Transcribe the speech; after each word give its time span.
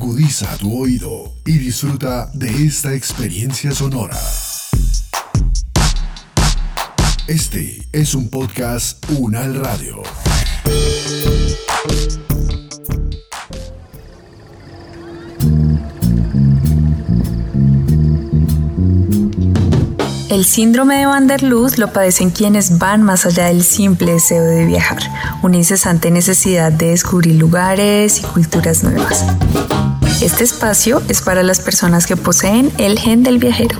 Agudiza 0.00 0.56
tu 0.58 0.80
oído 0.80 1.34
y 1.44 1.58
disfruta 1.58 2.30
de 2.32 2.66
esta 2.66 2.94
experiencia 2.94 3.72
sonora. 3.72 4.16
Este 7.26 7.82
es 7.90 8.14
un 8.14 8.28
podcast 8.28 9.04
Unal 9.18 9.56
Radio. 9.56 10.00
El 20.30 20.44
síndrome 20.44 20.98
de 20.98 21.06
Van 21.06 21.26
der 21.26 21.42
Luz 21.42 21.78
lo 21.78 21.92
padecen 21.92 22.30
quienes 22.30 22.78
van 22.78 23.02
más 23.02 23.26
allá 23.26 23.46
del 23.46 23.64
simple 23.64 24.12
deseo 24.12 24.44
de 24.44 24.64
viajar, 24.66 24.98
una 25.42 25.56
incesante 25.56 26.10
necesidad 26.10 26.72
de 26.72 26.88
descubrir 26.88 27.36
lugares 27.36 28.20
y 28.20 28.22
culturas 28.22 28.82
nuevas. 28.82 29.24
Este 30.20 30.44
espacio 30.44 31.02
es 31.08 31.22
para 31.22 31.42
las 31.42 31.60
personas 31.60 32.06
que 32.06 32.16
poseen 32.16 32.72
el 32.78 32.98
gen 32.98 33.22
del 33.22 33.38
viajero. 33.38 33.78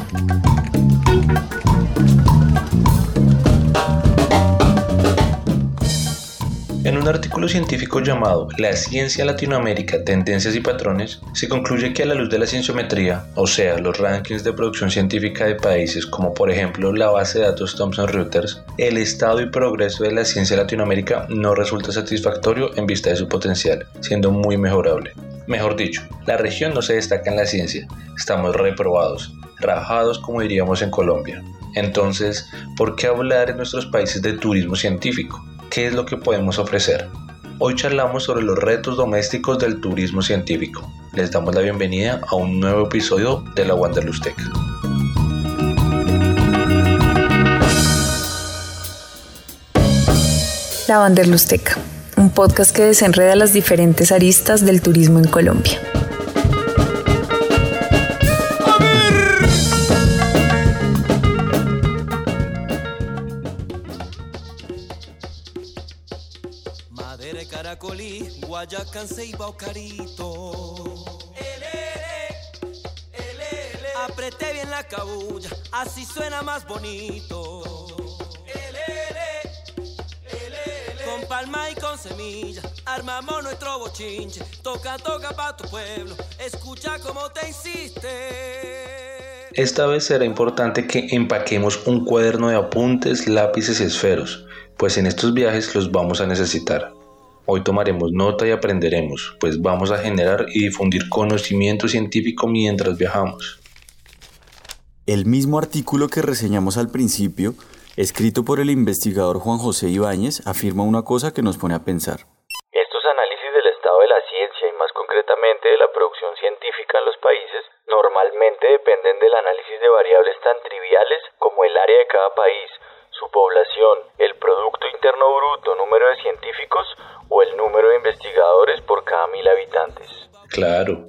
Científico 7.49 8.01
llamado 8.01 8.49
La 8.59 8.75
ciencia 8.75 9.25
Latinoamérica, 9.25 10.05
tendencias 10.05 10.55
y 10.55 10.61
patrones, 10.61 11.21
se 11.33 11.49
concluye 11.49 11.93
que 11.93 12.03
a 12.03 12.07
la 12.07 12.15
luz 12.15 12.29
de 12.31 12.39
la 12.39 12.47
cienciometría, 12.47 13.25
o 13.35 13.47
sea, 13.47 13.79
los 13.79 13.99
rankings 13.99 14.45
de 14.45 14.53
producción 14.53 14.91
científica 14.91 15.47
de 15.47 15.55
países 15.55 16.07
como 16.07 16.35
por 16.35 16.51
ejemplo 16.51 16.93
la 16.93 17.11
base 17.11 17.39
de 17.39 17.47
datos 17.47 17.75
Thomson 17.77 18.09
Reuters, 18.09 18.63
el 18.77 18.99
estado 18.99 19.41
y 19.41 19.51
progreso 19.51 20.05
de 20.05 20.13
la 20.13 20.25
ciencia 20.25 20.57
Latinoamérica 20.57 21.27
no 21.29 21.55
resulta 21.55 21.93
satisfactorio 21.93 22.77
en 22.77 22.87
vista 22.87 23.11
de 23.11 23.17
su 23.17 23.29
potencial, 23.29 23.87
siendo 24.01 24.31
muy 24.31 24.57
mejorable. 24.57 25.13
Mejor 25.47 25.77
dicho, 25.77 26.03
la 26.27 26.37
región 26.37 26.75
no 26.75 26.83
se 26.83 26.95
destaca 26.95 27.31
en 27.31 27.37
la 27.37 27.47
ciencia, 27.47 27.87
estamos 28.17 28.55
reprobados, 28.55 29.33
rajados 29.61 30.19
como 30.19 30.43
diríamos 30.43 30.83
en 30.83 30.91
Colombia. 30.91 31.43
Entonces, 31.75 32.49
¿por 32.77 32.97
qué 32.97 33.07
hablar 33.07 33.51
en 33.51 33.57
nuestros 33.57 33.87
países 33.87 34.23
de 34.23 34.35
turismo 34.35 34.77
científico? 34.77 35.45
¿Qué 35.71 35.87
es 35.87 35.95
lo 35.95 36.07
que 36.07 36.17
podemos 36.17 36.59
ofrecer? 36.59 37.09
Hoy 37.61 37.75
charlamos 37.75 38.23
sobre 38.23 38.43
los 38.43 38.57
retos 38.57 38.97
domésticos 38.97 39.59
del 39.59 39.81
turismo 39.81 40.23
científico. 40.23 40.89
Les 41.13 41.33
damos 41.33 41.57
la 41.57 41.61
bienvenida 41.61 42.21
a 42.29 42.37
un 42.37 42.61
nuevo 42.61 42.87
episodio 42.87 43.43
de 43.57 43.65
la 43.65 43.75
Wanderlust 43.75 44.23
Tech. 44.23 44.37
La 50.87 51.01
Wanderlusteca, 51.01 51.77
un 52.17 52.31
podcast 52.31 52.75
que 52.75 52.85
desenreda 52.85 53.35
las 53.35 53.53
diferentes 53.53 54.13
aristas 54.13 54.65
del 54.65 54.81
turismo 54.81 55.19
en 55.19 55.27
Colombia. 55.27 55.81
Guayacán, 68.59 69.07
y 69.25 69.37
baucarito. 69.37 71.05
Apreté 74.05 74.53
bien 74.53 74.69
la 74.69 74.83
cabulla, 74.83 75.51
así 75.71 76.05
suena 76.05 76.43
más 76.43 76.67
bonito. 76.67 77.63
Con 81.05 81.29
palma 81.29 81.71
y 81.71 81.77
con 81.77 81.97
semilla, 81.97 82.63
armamos 82.85 83.45
nuestro 83.45 83.79
bochinche. 83.79 84.43
Toca, 84.63 84.99
toca 84.99 85.31
pa' 85.37 85.57
tu 85.57 85.69
pueblo, 85.69 86.17
escucha 86.41 86.99
cómo 86.99 87.31
te 87.31 87.47
insiste. 87.47 88.09
Esta 89.53 89.87
vez 89.87 90.05
será 90.05 90.25
importante 90.25 90.89
que 90.89 91.07
empaquemos 91.13 91.87
un 91.87 92.05
cuaderno 92.05 92.49
de 92.49 92.57
apuntes, 92.57 93.29
lápices 93.29 93.81
y 93.81 93.85
esferos, 93.85 94.47
pues 94.77 94.99
en 94.99 95.07
estos 95.07 95.33
viajes 95.33 95.75
los 95.77 95.93
vamos 95.93 96.21
a 96.21 96.27
necesitar. 96.27 96.98
Hoy 97.51 97.65
tomaremos 97.65 98.13
nota 98.13 98.45
y 98.45 98.53
aprenderemos, 98.53 99.33
pues 99.41 99.57
vamos 99.63 99.91
a 99.91 99.97
generar 99.97 100.45
y 100.53 100.69
difundir 100.69 101.09
conocimiento 101.09 101.89
científico 101.89 102.47
mientras 102.47 102.99
viajamos. 102.99 103.57
El 105.07 105.25
mismo 105.25 105.57
artículo 105.57 106.13
que 106.13 106.21
reseñamos 106.21 106.77
al 106.77 106.93
principio, 106.93 107.57
escrito 107.97 108.45
por 108.45 108.61
el 108.61 108.69
investigador 108.69 109.41
Juan 109.41 109.57
José 109.57 109.89
Ibáñez, 109.89 110.45
afirma 110.45 110.85
una 110.85 111.09
cosa 111.09 111.33
que 111.33 111.41
nos 111.41 111.57
pone 111.57 111.73
a 111.73 111.89
pensar. 111.89 112.29
Estos 112.69 113.03
análisis 113.17 113.51
del 113.57 113.73
estado 113.73 113.97
de 114.05 114.13
la 114.13 114.21
ciencia 114.29 114.69
y 114.69 114.77
más 114.77 114.93
concretamente 114.93 115.73
de 115.73 115.81
la 115.81 115.89
producción 115.89 116.37
científica 116.37 117.01
en 117.01 117.09
los 117.09 117.17
países 117.25 117.65
normalmente 117.89 118.77
dependen 118.77 119.17
del 119.25 119.33
análisis 119.33 119.81
de 119.81 119.89
variables 119.89 120.37
tan 120.45 120.61
triviales 120.69 121.21
como 121.41 121.65
el 121.65 121.73
área 121.73 121.97
de 121.97 122.13
cada 122.13 122.29
país, 122.37 122.69
su 123.17 123.25
población, 123.33 124.05
el 124.21 124.37
Producto 124.37 124.85
Interno 124.93 125.33
Bruto, 125.33 125.75
número 125.81 126.13
de 126.13 126.21
científicos 126.21 126.87
o 127.29 127.43
el 127.43 127.57
número 127.57 127.89
de 127.89 127.97
investigadores 127.97 128.81
por 128.83 129.05
cada 129.05 129.27
mil 129.29 129.47
habitantes. 129.47 130.07
Claro, 130.49 131.07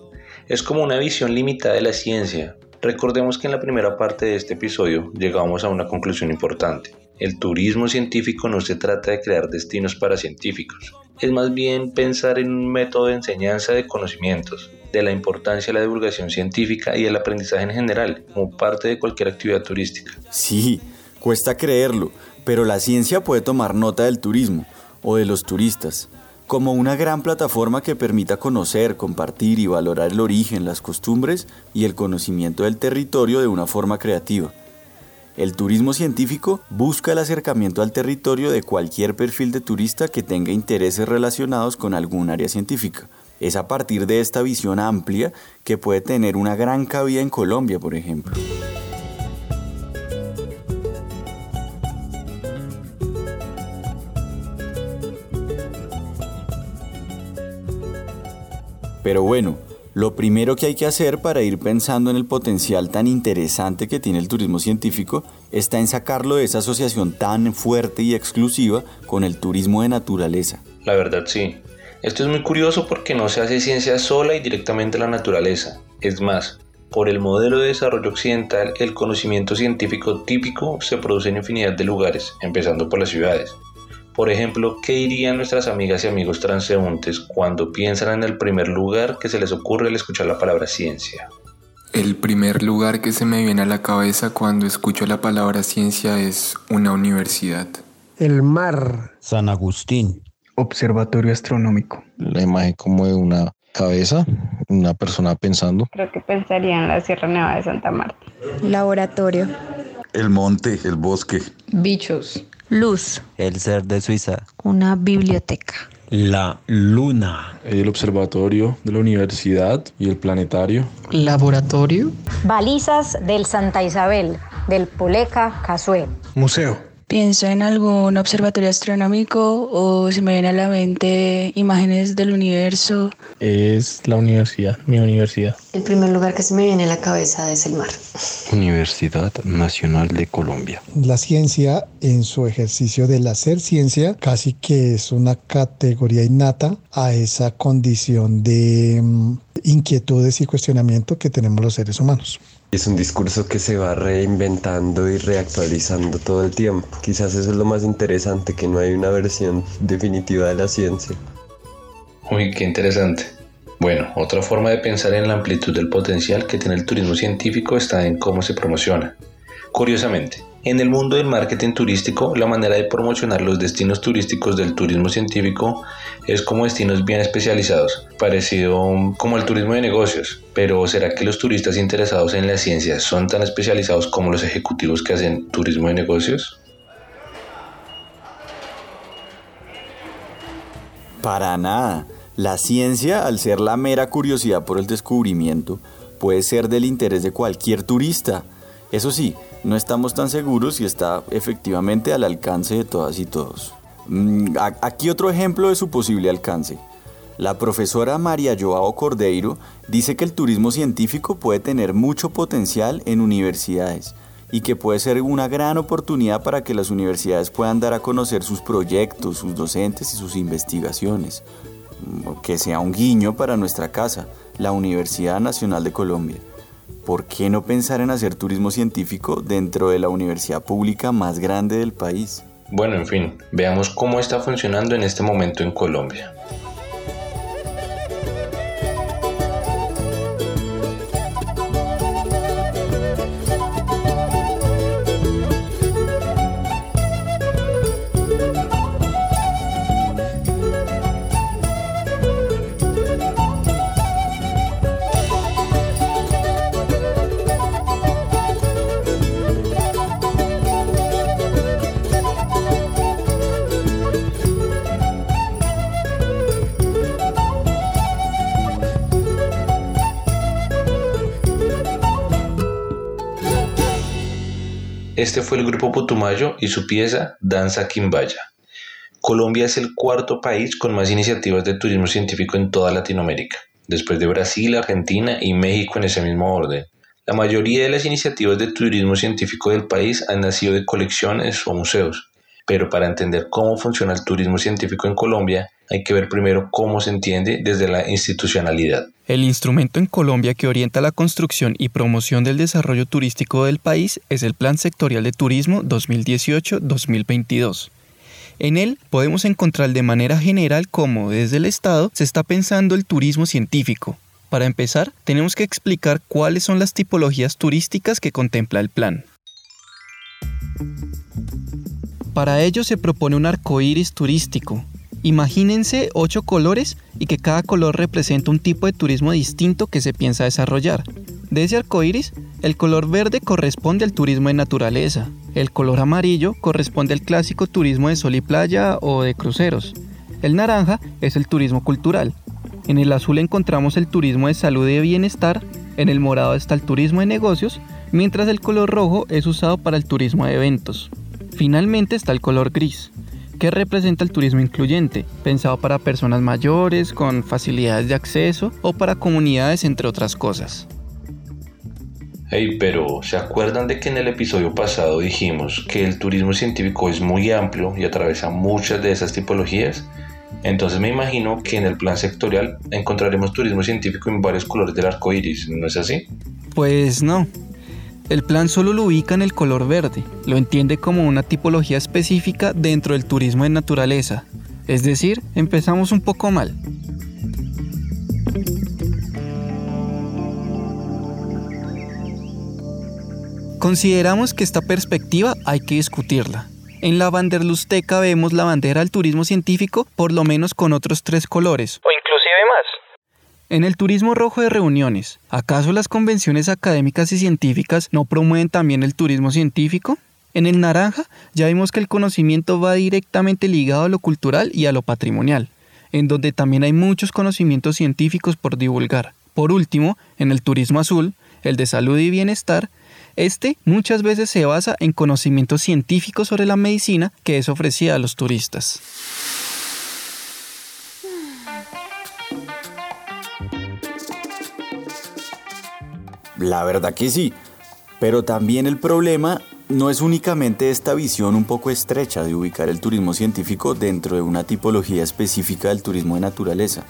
es 0.48 0.64
como 0.64 0.84
una 0.84 0.98
visión 0.98 1.34
limitada 1.34 1.76
de 1.76 1.82
la 1.82 1.94
ciencia. 1.94 2.56
Recordemos 2.82 3.38
que 3.38 3.48
en 3.48 3.52
la 3.52 3.60
primera 3.60 3.98
parte 3.98 4.26
de 4.26 4.36
este 4.36 4.54
episodio 4.54 5.12
llegamos 5.14 5.64
a 5.64 5.70
una 5.70 5.88
conclusión 5.88 6.32
importante. 6.32 6.96
El 7.18 7.38
turismo 7.38 7.88
científico 7.88 8.48
no 8.48 8.62
se 8.62 8.76
trata 8.76 9.12
de 9.12 9.20
crear 9.20 9.50
destinos 9.50 9.96
para 9.96 10.16
científicos, 10.16 10.94
es 11.20 11.32
más 11.32 11.54
bien 11.54 11.92
pensar 11.92 12.40
en 12.40 12.50
un 12.50 12.72
método 12.72 13.08
de 13.08 13.16
enseñanza 13.16 13.74
de 13.74 13.86
conocimientos, 13.86 14.72
de 14.94 15.04
la 15.04 15.12
importancia 15.12 15.68
de 15.68 15.80
la 15.80 15.82
divulgación 15.82 16.30
científica 16.30 16.96
y 16.98 17.06
el 17.06 17.16
aprendizaje 17.16 17.64
en 17.64 17.72
general, 17.72 18.24
como 18.34 18.56
parte 18.56 18.88
de 18.88 19.00
cualquier 19.00 19.28
actividad 19.28 19.62
turística. 19.62 20.14
Sí, 20.32 20.80
cuesta 21.20 21.58
creerlo, 21.58 22.12
pero 22.46 22.64
la 22.64 22.80
ciencia 22.80 23.22
puede 23.22 23.42
tomar 23.42 23.76
nota 23.76 24.06
del 24.06 24.20
turismo 24.20 24.66
o 25.02 25.18
de 25.18 25.26
los 25.26 25.44
turistas 25.44 26.10
como 26.50 26.74
una 26.74 26.96
gran 26.96 27.22
plataforma 27.22 27.84
que 27.84 27.96
permita 27.96 28.38
conocer, 28.38 28.98
compartir 28.98 29.60
y 29.60 29.68
valorar 29.68 30.12
el 30.12 30.20
origen, 30.20 30.66
las 30.66 30.82
costumbres 30.82 31.48
y 31.76 31.86
el 31.86 31.94
conocimiento 31.94 32.64
del 32.64 32.78
territorio 32.78 33.40
de 33.40 33.46
una 33.46 33.68
forma 33.68 34.00
creativa. 34.00 34.52
El 35.38 35.56
turismo 35.56 35.94
científico 35.94 36.60
busca 36.72 37.12
el 37.12 37.20
acercamiento 37.20 37.84
al 37.84 37.92
territorio 37.92 38.50
de 38.50 38.64
cualquier 38.64 39.16
perfil 39.16 39.52
de 39.52 39.62
turista 39.62 40.08
que 40.08 40.24
tenga 40.24 40.52
intereses 40.52 41.08
relacionados 41.08 41.78
con 41.78 41.94
algún 41.94 42.32
área 42.32 42.50
científica. 42.50 43.08
Es 43.40 43.56
a 43.56 43.68
partir 43.68 44.08
de 44.08 44.20
esta 44.20 44.42
visión 44.42 44.80
amplia 44.80 45.32
que 45.64 45.78
puede 45.78 46.02
tener 46.02 46.36
una 46.36 46.56
gran 46.56 46.88
cabida 46.88 47.22
en 47.22 47.30
Colombia, 47.30 47.80
por 47.80 47.94
ejemplo. 47.94 48.36
Pero 59.10 59.24
bueno, 59.24 59.58
lo 59.96 60.16
primero 60.16 60.56
que 60.56 60.68
hay 60.68 60.76
que 60.76 60.86
hacer 60.86 61.18
para 61.18 61.42
ir 61.42 61.58
pensando 61.58 62.12
en 62.12 62.16
el 62.16 62.28
potencial 62.28 62.92
tan 62.92 63.08
interesante 63.08 63.88
que 63.88 64.00
tiene 64.00 64.20
el 64.20 64.28
turismo 64.28 64.60
científico 64.60 65.24
está 65.52 65.80
en 65.80 65.88
sacarlo 65.88 66.36
de 66.36 66.44
esa 66.44 66.60
asociación 66.60 67.14
tan 67.14 67.56
fuerte 67.56 68.04
y 68.04 68.14
exclusiva 68.14 68.84
con 69.08 69.24
el 69.24 69.40
turismo 69.40 69.82
de 69.82 69.90
naturaleza. 69.90 70.62
La 70.86 70.94
verdad 70.94 71.24
sí. 71.26 71.56
Esto 72.04 72.22
es 72.22 72.30
muy 72.30 72.44
curioso 72.44 72.86
porque 72.86 73.16
no 73.16 73.30
se 73.30 73.42
hace 73.42 73.60
ciencia 73.60 73.98
sola 73.98 74.36
y 74.36 74.42
directamente 74.42 74.98
a 74.98 75.00
la 75.00 75.08
naturaleza. 75.08 75.82
Es 76.02 76.22
más, 76.22 76.60
por 76.92 77.10
el 77.10 77.20
modelo 77.20 77.58
de 77.58 77.70
desarrollo 77.70 78.12
occidental, 78.12 78.74
el 78.78 78.94
conocimiento 78.94 79.56
científico 79.56 80.22
típico 80.22 80.80
se 80.82 80.98
produce 80.98 81.30
en 81.30 81.38
infinidad 81.38 81.74
de 81.74 81.84
lugares, 81.84 82.36
empezando 82.44 82.90
por 82.90 83.00
las 83.00 83.10
ciudades. 83.10 83.56
Por 84.16 84.30
ejemplo, 84.30 84.78
¿qué 84.84 84.94
dirían 84.94 85.38
nuestras 85.38 85.68
amigas 85.68 86.04
y 86.04 86.08
amigos 86.08 86.40
transeúntes 86.40 87.20
cuando 87.20 87.72
piensan 87.72 88.16
en 88.16 88.24
el 88.24 88.38
primer 88.38 88.68
lugar 88.68 89.18
que 89.20 89.30
se 89.30 89.40
les 89.40 89.52
ocurre 89.52 89.88
al 89.88 89.96
escuchar 89.96 90.28
la 90.28 90.38
palabra 90.38 90.68
ciencia? 90.68 91.30
El 91.94 92.16
primer 92.16 92.62
lugar 92.62 93.02
que 93.02 93.12
se 93.12 93.26
me 93.26 93.44
viene 93.44 93.64
a 93.64 93.66
la 93.66 93.82
cabeza 93.82 94.30
cuando 94.30 94.68
escucho 94.68 95.06
la 95.06 95.22
palabra 95.22 95.64
ciencia 95.64 96.20
es 96.20 96.56
una 96.70 96.92
universidad. 96.92 97.68
El 98.18 98.44
mar. 98.44 99.12
San 99.20 99.50
Agustín. 99.50 100.22
Observatorio 100.56 101.32
astronómico. 101.32 102.04
La 102.18 102.42
imagen 102.42 102.74
como 102.74 103.08
de 103.08 103.14
una 103.14 103.54
cabeza, 103.74 104.26
una 104.68 104.94
persona 104.94 105.36
pensando. 105.36 105.88
Creo 105.92 106.12
que 106.12 106.20
pensaría 106.20 106.76
en 106.78 106.90
la 106.90 107.02
Sierra 107.02 107.28
Nevada 107.28 107.56
de 107.56 107.64
Santa 107.64 107.92
Marta. 107.92 108.18
Laboratorio. 108.62 109.48
El 110.14 110.30
monte, 110.30 110.80
el 110.84 110.96
bosque. 110.96 111.40
Bichos. 111.72 112.46
Luz. 112.70 113.22
El 113.38 113.60
ser 113.60 113.84
de 113.86 114.00
Suiza. 114.00 114.44
Una 114.62 114.96
biblioteca. 114.96 115.74
La 116.12 116.60
luna. 116.68 117.60
El 117.66 117.88
observatorio 117.88 118.78
de 118.84 118.92
la 118.92 119.00
universidad 119.00 119.84
y 119.98 120.08
el 120.08 120.18
planetario. 120.18 120.86
Laboratorio. 121.10 122.12
Balizas 122.44 123.18
del 123.26 123.48
Santa 123.48 123.82
Isabel, 123.82 124.38
del 124.68 124.86
Poleca 124.86 125.62
Casué. 125.66 126.08
Museo. 126.36 126.89
Pienso 127.10 127.48
en 127.48 127.64
algún 127.64 128.18
observatorio 128.18 128.70
astronómico 128.70 129.68
o 129.72 130.12
se 130.12 130.22
me 130.22 130.34
viene 130.34 130.50
a 130.50 130.54
la 130.54 130.68
mente 130.68 131.52
imágenes 131.56 132.16
del 132.16 132.32
universo. 132.32 133.10
Es 133.40 134.04
la 134.06 134.16
universidad, 134.16 134.78
mi 134.86 135.00
universidad. 135.00 135.58
El 135.74 135.82
primer 135.82 136.12
lugar 136.12 136.36
que 136.36 136.44
se 136.44 136.54
me 136.54 136.66
viene 136.66 136.84
a 136.84 136.88
la 136.88 136.98
cabeza 136.98 137.52
es 137.52 137.66
el 137.66 137.74
mar. 137.74 137.88
Universidad 138.54 139.34
Nacional 139.44 140.10
de 140.10 140.28
Colombia. 140.28 140.84
La 140.96 141.18
ciencia 141.18 141.88
en 142.02 142.24
su 142.24 142.46
ejercicio 142.46 143.08
del 143.08 143.26
hacer 143.26 143.60
ciencia 143.60 144.14
casi 144.14 144.54
que 144.54 144.94
es 144.94 145.12
una 145.12 145.36
categoría 145.36 146.24
innata 146.24 146.78
a 146.92 147.12
esa 147.12 147.50
condición 147.50 148.44
de 148.44 149.02
mm, 149.02 149.34
inquietudes 149.64 150.42
y 150.42 150.46
cuestionamiento 150.46 151.18
que 151.18 151.32
tenemos 151.32 151.66
los 151.66 151.74
seres 151.74 152.00
humanos. 152.00 152.40
Es 152.72 152.86
un 152.86 152.96
discurso 152.96 153.48
que 153.48 153.58
se 153.58 153.78
va 153.78 153.96
reinventando 153.96 155.10
y 155.10 155.18
reactualizando 155.18 156.20
todo 156.20 156.46
el 156.46 156.52
tiempo. 156.52 156.88
Quizás 157.02 157.34
eso 157.34 157.50
es 157.50 157.56
lo 157.56 157.66
más 157.66 157.84
interesante, 157.84 158.54
que 158.54 158.68
no 158.68 158.78
hay 158.78 158.94
una 158.94 159.10
versión 159.10 159.64
definitiva 159.80 160.50
de 160.50 160.54
la 160.54 160.68
ciencia. 160.68 161.16
Uy, 162.30 162.52
qué 162.52 162.64
interesante. 162.66 163.26
Bueno, 163.80 164.10
otra 164.16 164.44
forma 164.44 164.70
de 164.70 164.78
pensar 164.78 165.16
en 165.16 165.28
la 165.28 165.34
amplitud 165.34 165.74
del 165.74 165.90
potencial 165.90 166.46
que 166.46 166.60
tiene 166.60 166.76
el 166.76 166.86
turismo 166.86 167.16
científico 167.16 167.76
está 167.76 168.06
en 168.06 168.20
cómo 168.20 168.44
se 168.44 168.54
promociona. 168.54 169.16
Curiosamente, 169.72 170.44
en 170.64 170.80
el 170.80 170.90
mundo 170.90 171.16
del 171.16 171.26
marketing 171.26 171.74
turístico, 171.74 172.36
la 172.36 172.46
manera 172.46 172.76
de 172.76 172.84
promocionar 172.84 173.42
los 173.42 173.60
destinos 173.60 174.02
turísticos 174.02 174.58
del 174.58 174.76
turismo 174.76 175.08
científico 175.08 175.84
es 176.28 176.42
como 176.42 176.66
destinos 176.66 177.06
bien 177.06 177.22
especializados, 177.22 178.08
parecido 178.18 179.14
como 179.18 179.38
el 179.38 179.46
turismo 179.46 179.74
de 179.74 179.82
negocios. 179.82 180.42
Pero 180.54 180.86
¿será 180.88 181.16
que 181.16 181.24
los 181.24 181.38
turistas 181.38 181.78
interesados 181.78 182.34
en 182.34 182.46
la 182.46 182.58
ciencia 182.58 183.00
son 183.00 183.28
tan 183.28 183.42
especializados 183.42 184.08
como 184.08 184.32
los 184.32 184.44
ejecutivos 184.44 185.02
que 185.02 185.14
hacen 185.14 185.48
turismo 185.50 185.88
de 185.88 185.94
negocios? 185.94 186.60
Para 191.22 191.58
nada. 191.58 192.06
La 192.36 192.58
ciencia, 192.58 193.26
al 193.26 193.40
ser 193.40 193.60
la 193.60 193.76
mera 193.76 194.10
curiosidad 194.10 194.64
por 194.64 194.80
el 194.80 194.88
descubrimiento, 194.88 195.80
puede 196.20 196.44
ser 196.44 196.70
del 196.70 196.86
interés 196.86 197.24
de 197.24 197.32
cualquier 197.32 197.84
turista. 197.84 198.44
Eso 198.92 199.12
sí, 199.12 199.36
no 199.64 199.76
estamos 199.76 200.14
tan 200.14 200.30
seguros 200.30 200.76
si 200.76 200.86
está 200.86 201.24
efectivamente 201.32 202.14
al 202.14 202.24
alcance 202.24 202.76
de 202.76 202.86
todas 202.86 203.20
y 203.20 203.26
todos. 203.26 203.74
Mm, 204.08 204.56
aquí 204.82 205.10
otro 205.10 205.30
ejemplo 205.30 205.70
de 205.70 205.76
su 205.76 205.90
posible 205.90 206.30
alcance. 206.30 206.80
La 207.38 207.58
profesora 207.58 208.18
María 208.18 208.56
Joao 208.60 208.96
Cordeiro 208.96 209.58
dice 209.88 210.16
que 210.16 210.26
el 210.26 210.34
turismo 210.34 210.72
científico 210.72 211.36
puede 211.36 211.60
tener 211.60 211.94
mucho 211.94 212.30
potencial 212.32 213.02
en 213.06 213.22
universidades 213.22 214.14
y 214.52 214.62
que 214.62 214.76
puede 214.76 215.00
ser 215.00 215.22
una 215.22 215.48
gran 215.48 215.78
oportunidad 215.78 216.44
para 216.44 216.64
que 216.64 216.74
las 216.74 216.90
universidades 216.90 217.50
puedan 217.50 217.80
dar 217.80 217.94
a 217.94 218.00
conocer 218.00 218.44
sus 218.44 218.62
proyectos, 218.62 219.38
sus 219.38 219.56
docentes 219.56 220.14
y 220.14 220.18
sus 220.18 220.36
investigaciones. 220.36 221.44
Mm, 222.06 222.42
que 222.42 222.58
sea 222.58 222.80
un 222.80 222.92
guiño 222.92 223.36
para 223.36 223.58
nuestra 223.58 223.92
casa, 223.92 224.28
la 224.58 224.72
Universidad 224.72 225.40
Nacional 225.40 225.84
de 225.84 225.92
Colombia. 225.92 226.38
¿Por 227.10 227.26
qué 227.26 227.50
no 227.50 227.64
pensar 227.64 228.02
en 228.02 228.12
hacer 228.12 228.36
turismo 228.36 228.70
científico 228.70 229.42
dentro 229.42 229.90
de 229.90 229.98
la 229.98 230.10
universidad 230.10 230.62
pública 230.62 231.12
más 231.12 231.40
grande 231.40 231.80
del 231.80 231.92
país? 231.92 232.44
Bueno, 232.70 232.98
en 232.98 233.08
fin, 233.08 233.34
veamos 233.52 233.90
cómo 233.90 234.20
está 234.20 234.42
funcionando 234.42 234.94
en 234.94 235.02
este 235.02 235.24
momento 235.24 235.64
en 235.64 235.72
Colombia. 235.72 236.32
Este 275.20 275.42
fue 275.42 275.58
el 275.58 275.66
grupo 275.66 275.92
Putumayo 275.92 276.56
y 276.62 276.70
su 276.70 276.88
pieza 276.88 277.36
Danza 277.42 277.90
Quimbaya. 277.90 278.40
Colombia 279.20 279.66
es 279.66 279.76
el 279.76 279.94
cuarto 279.94 280.40
país 280.40 280.78
con 280.78 280.94
más 280.94 281.12
iniciativas 281.12 281.66
de 281.66 281.74
turismo 281.74 282.08
científico 282.08 282.56
en 282.56 282.72
toda 282.72 282.94
Latinoamérica, 282.94 283.58
después 283.86 284.18
de 284.18 284.28
Brasil, 284.28 284.78
Argentina 284.78 285.38
y 285.42 285.54
México 285.54 286.00
en 286.00 286.06
ese 286.06 286.22
mismo 286.22 286.56
orden. 286.56 286.86
La 287.26 287.34
mayoría 287.34 287.84
de 287.84 287.90
las 287.90 288.06
iniciativas 288.06 288.58
de 288.60 288.68
turismo 288.68 289.18
científico 289.18 289.72
del 289.72 289.88
país 289.88 290.24
han 290.30 290.40
nacido 290.40 290.74
de 290.74 290.86
colecciones 290.86 291.68
o 291.68 291.74
museos, 291.74 292.30
pero 292.66 292.90
para 292.90 293.06
entender 293.06 293.48
cómo 293.50 293.76
funciona 293.76 294.14
el 294.14 294.24
turismo 294.24 294.58
científico 294.58 295.06
en 295.06 295.16
Colombia, 295.16 295.70
hay 295.90 296.04
que 296.04 296.14
ver 296.14 296.30
primero 296.30 296.70
cómo 296.72 297.02
se 297.02 297.10
entiende 297.10 297.60
desde 297.64 297.88
la 297.88 298.10
institucionalidad. 298.10 299.08
El 299.28 299.44
instrumento 299.44 300.00
en 300.00 300.06
Colombia 300.06 300.54
que 300.54 300.68
orienta 300.68 301.02
la 301.02 301.12
construcción 301.12 301.76
y 301.78 301.90
promoción 301.90 302.44
del 302.44 302.58
desarrollo 302.58 303.06
turístico 303.06 303.66
del 303.66 303.80
país 303.80 304.22
es 304.30 304.44
el 304.44 304.54
Plan 304.54 304.78
Sectorial 304.78 305.24
de 305.24 305.32
Turismo 305.32 305.84
2018-2022. 305.84 307.90
En 308.60 308.78
él 308.78 309.00
podemos 309.10 309.46
encontrar 309.46 309.92
de 309.92 310.04
manera 310.04 310.38
general 310.38 310.88
cómo 310.90 311.32
desde 311.32 311.58
el 311.58 311.66
Estado 311.66 312.12
se 312.14 312.24
está 312.24 312.44
pensando 312.44 312.96
el 312.96 313.06
turismo 313.06 313.46
científico. 313.46 314.18
Para 314.50 314.66
empezar, 314.66 315.14
tenemos 315.24 315.56
que 315.56 315.64
explicar 315.64 316.22
cuáles 316.28 316.64
son 316.64 316.80
las 316.80 316.94
tipologías 316.94 317.58
turísticas 317.58 318.20
que 318.20 318.32
contempla 318.32 318.80
el 318.80 318.90
plan. 318.90 319.24
Para 322.34 322.62
ello 322.62 322.84
se 322.84 322.98
propone 322.98 323.36
un 323.36 323.46
arco 323.46 323.80
iris 323.80 324.14
turístico, 324.14 324.84
Imagínense 325.24 326.10
ocho 326.14 326.44
colores 326.44 326.98
y 327.18 327.26
que 327.26 327.38
cada 327.38 327.64
color 327.64 327.98
representa 327.98 328.52
un 328.52 328.60
tipo 328.60 328.86
de 328.86 328.94
turismo 328.94 329.32
distinto 329.32 329.88
que 329.88 330.02
se 330.02 330.14
piensa 330.14 330.46
desarrollar. 330.46 331.04
De 331.52 331.64
ese 331.64 331.78
arco 331.78 332.04
iris, 332.04 332.34
el 332.62 332.78
color 332.78 333.10
verde 333.10 333.42
corresponde 333.42 334.06
al 334.06 334.14
turismo 334.14 334.50
de 334.50 334.54
naturaleza, 334.54 335.30
el 335.56 335.72
color 335.72 336.00
amarillo 336.00 336.54
corresponde 336.62 337.14
al 337.14 337.22
clásico 337.22 337.68
turismo 337.68 338.10
de 338.10 338.16
sol 338.16 338.36
y 338.36 338.42
playa 338.42 338.98
o 339.02 339.24
de 339.24 339.34
cruceros, 339.34 339.94
el 340.42 340.56
naranja 340.56 341.00
es 341.22 341.36
el 341.36 341.48
turismo 341.48 341.84
cultural, 341.84 342.34
en 342.88 342.98
el 342.98 343.12
azul 343.12 343.38
encontramos 343.38 343.98
el 343.98 344.08
turismo 344.08 344.48
de 344.48 344.54
salud 344.54 344.88
y 344.88 345.00
bienestar, 345.00 345.62
en 345.98 346.10
el 346.10 346.20
morado 346.20 346.56
está 346.56 346.74
el 346.74 346.82
turismo 346.82 347.20
de 347.20 347.26
negocios, 347.26 347.80
mientras 348.12 348.48
el 348.48 348.62
color 348.62 348.90
rojo 348.90 349.26
es 349.30 349.46
usado 349.46 349.78
para 349.78 349.98
el 349.98 350.06
turismo 350.06 350.46
de 350.46 350.56
eventos. 350.56 351.12
Finalmente 351.56 352.16
está 352.16 352.32
el 352.32 352.42
color 352.42 352.72
gris, 352.72 353.12
¿Qué 353.60 353.72
representa 353.72 354.24
el 354.24 354.32
turismo 354.32 354.62
incluyente? 354.62 355.26
Pensado 355.44 355.76
para 355.76 356.00
personas 356.00 356.42
mayores, 356.42 357.12
con 357.12 357.44
facilidades 357.44 358.08
de 358.08 358.16
acceso 358.16 358.72
o 358.82 358.94
para 358.94 359.16
comunidades, 359.16 359.84
entre 359.84 360.08
otras 360.08 360.38
cosas. 360.38 360.88
Hey, 362.50 362.78
pero 362.80 363.22
¿se 363.22 363.36
acuerdan 363.36 363.88
de 363.88 364.00
que 364.00 364.08
en 364.08 364.18
el 364.18 364.30
episodio 364.30 364.74
pasado 364.74 365.20
dijimos 365.20 365.86
que 365.90 366.06
el 366.06 366.18
turismo 366.20 366.54
científico 366.54 367.10
es 367.10 367.20
muy 367.20 367.52
amplio 367.52 367.94
y 367.98 368.06
atraviesa 368.06 368.50
muchas 368.50 369.04
de 369.04 369.12
esas 369.12 369.34
tipologías? 369.34 370.08
Entonces 370.64 371.02
me 371.02 371.10
imagino 371.10 371.62
que 371.62 371.76
en 371.76 371.86
el 371.86 371.98
plan 371.98 372.16
sectorial 372.16 372.78
encontraremos 372.92 373.52
turismo 373.52 373.84
científico 373.84 374.30
en 374.30 374.42
varios 374.42 374.64
colores 374.64 374.96
del 374.96 375.06
arco 375.06 375.34
iris, 375.34 375.68
¿no 375.68 375.86
es 375.86 375.98
así? 375.98 376.28
Pues 376.74 377.22
no, 377.22 377.46
el 378.30 378.44
plan 378.44 378.70
solo 378.70 378.94
lo 378.94 379.04
ubica 379.04 379.34
en 379.34 379.42
el 379.42 379.54
color 379.54 379.88
verde, 379.88 380.24
lo 380.46 380.56
entiende 380.56 380.98
como 380.98 381.28
una 381.28 381.44
tipología 381.44 381.98
específica 381.98 382.74
dentro 382.74 383.14
del 383.14 383.26
turismo 383.26 383.64
de 383.64 383.72
naturaleza. 383.72 384.46
Es 384.88 385.04
decir, 385.04 385.42
empezamos 385.56 386.12
un 386.12 386.22
poco 386.22 386.52
mal. 386.52 386.76
Consideramos 393.80 394.54
que 394.54 394.64
esta 394.64 394.82
perspectiva 394.82 395.56
hay 395.66 395.80
que 395.80 395.96
discutirla. 395.96 396.68
En 397.02 397.18
la 397.18 397.30
Vanderlusteca 397.30 398.20
vemos 398.20 398.52
la 398.52 398.66
bandera 398.66 399.00
del 399.00 399.10
turismo 399.10 399.46
científico 399.46 400.06
por 400.18 400.34
lo 400.34 400.44
menos 400.44 400.74
con 400.74 400.92
otros 400.92 401.24
tres 401.24 401.48
colores. 401.48 402.02
O 402.04 402.12
inclusive 402.12 402.66
más. 402.68 402.99
En 403.72 403.84
el 403.84 403.98
turismo 403.98 404.34
rojo 404.34 404.62
de 404.62 404.70
reuniones, 404.70 405.40
¿acaso 405.52 405.94
las 405.94 406.08
convenciones 406.08 406.70
académicas 406.70 407.32
y 407.32 407.38
científicas 407.38 408.10
no 408.12 408.26
promueven 408.26 408.68
también 408.68 409.04
el 409.04 409.14
turismo 409.14 409.52
científico? 409.52 410.18
En 410.56 410.66
el 410.66 410.80
naranja 410.80 411.30
ya 411.54 411.68
vimos 411.68 411.92
que 411.92 412.00
el 412.00 412.08
conocimiento 412.08 412.80
va 412.80 412.94
directamente 412.94 413.68
ligado 413.68 414.06
a 414.06 414.10
lo 414.10 414.18
cultural 414.18 414.72
y 414.74 414.88
a 414.88 414.92
lo 414.92 415.04
patrimonial, 415.04 415.70
en 416.12 416.28
donde 416.28 416.52
también 416.52 416.82
hay 416.82 416.94
muchos 416.94 417.32
conocimientos 417.32 417.98
científicos 417.98 418.56
por 418.56 418.76
divulgar. 418.76 419.34
Por 419.54 419.72
último, 419.72 420.18
en 420.40 420.52
el 420.52 420.64
turismo 420.64 421.00
azul, 421.00 421.36
el 421.62 421.76
de 421.76 421.86
salud 421.86 422.18
y 422.18 422.32
bienestar, 422.32 422.90
Este 423.36 423.78
muchas 423.86 424.24
veces 424.24 424.50
se 424.50 424.66
basa 424.66 424.96
en 425.00 425.14
conocimientos 425.14 425.84
científicos 425.84 426.48
sobre 426.48 426.66
la 426.66 426.76
medicina 426.76 427.32
que 427.44 427.60
es 427.60 427.70
ofrecida 427.70 428.16
a 428.16 428.20
los 428.20 428.36
turistas. 428.36 429.00
La 436.60 436.84
verdad 436.84 437.14
que 437.14 437.30
sí, 437.30 437.54
pero 438.20 438.44
también 438.44 438.86
el 438.86 439.00
problema 439.00 439.62
no 439.88 440.10
es 440.10 440.20
únicamente 440.20 440.90
esta 440.90 441.14
visión 441.14 441.56
un 441.56 441.64
poco 441.64 441.90
estrecha 441.90 442.44
de 442.44 442.54
ubicar 442.54 442.90
el 442.90 443.00
turismo 443.00 443.34
científico 443.34 443.96
dentro 443.96 444.36
de 444.36 444.42
una 444.42 444.66
tipología 444.66 445.24
específica 445.24 445.88
del 445.88 446.04
turismo 446.04 446.36
de 446.36 446.42
naturaleza, 446.42 447.06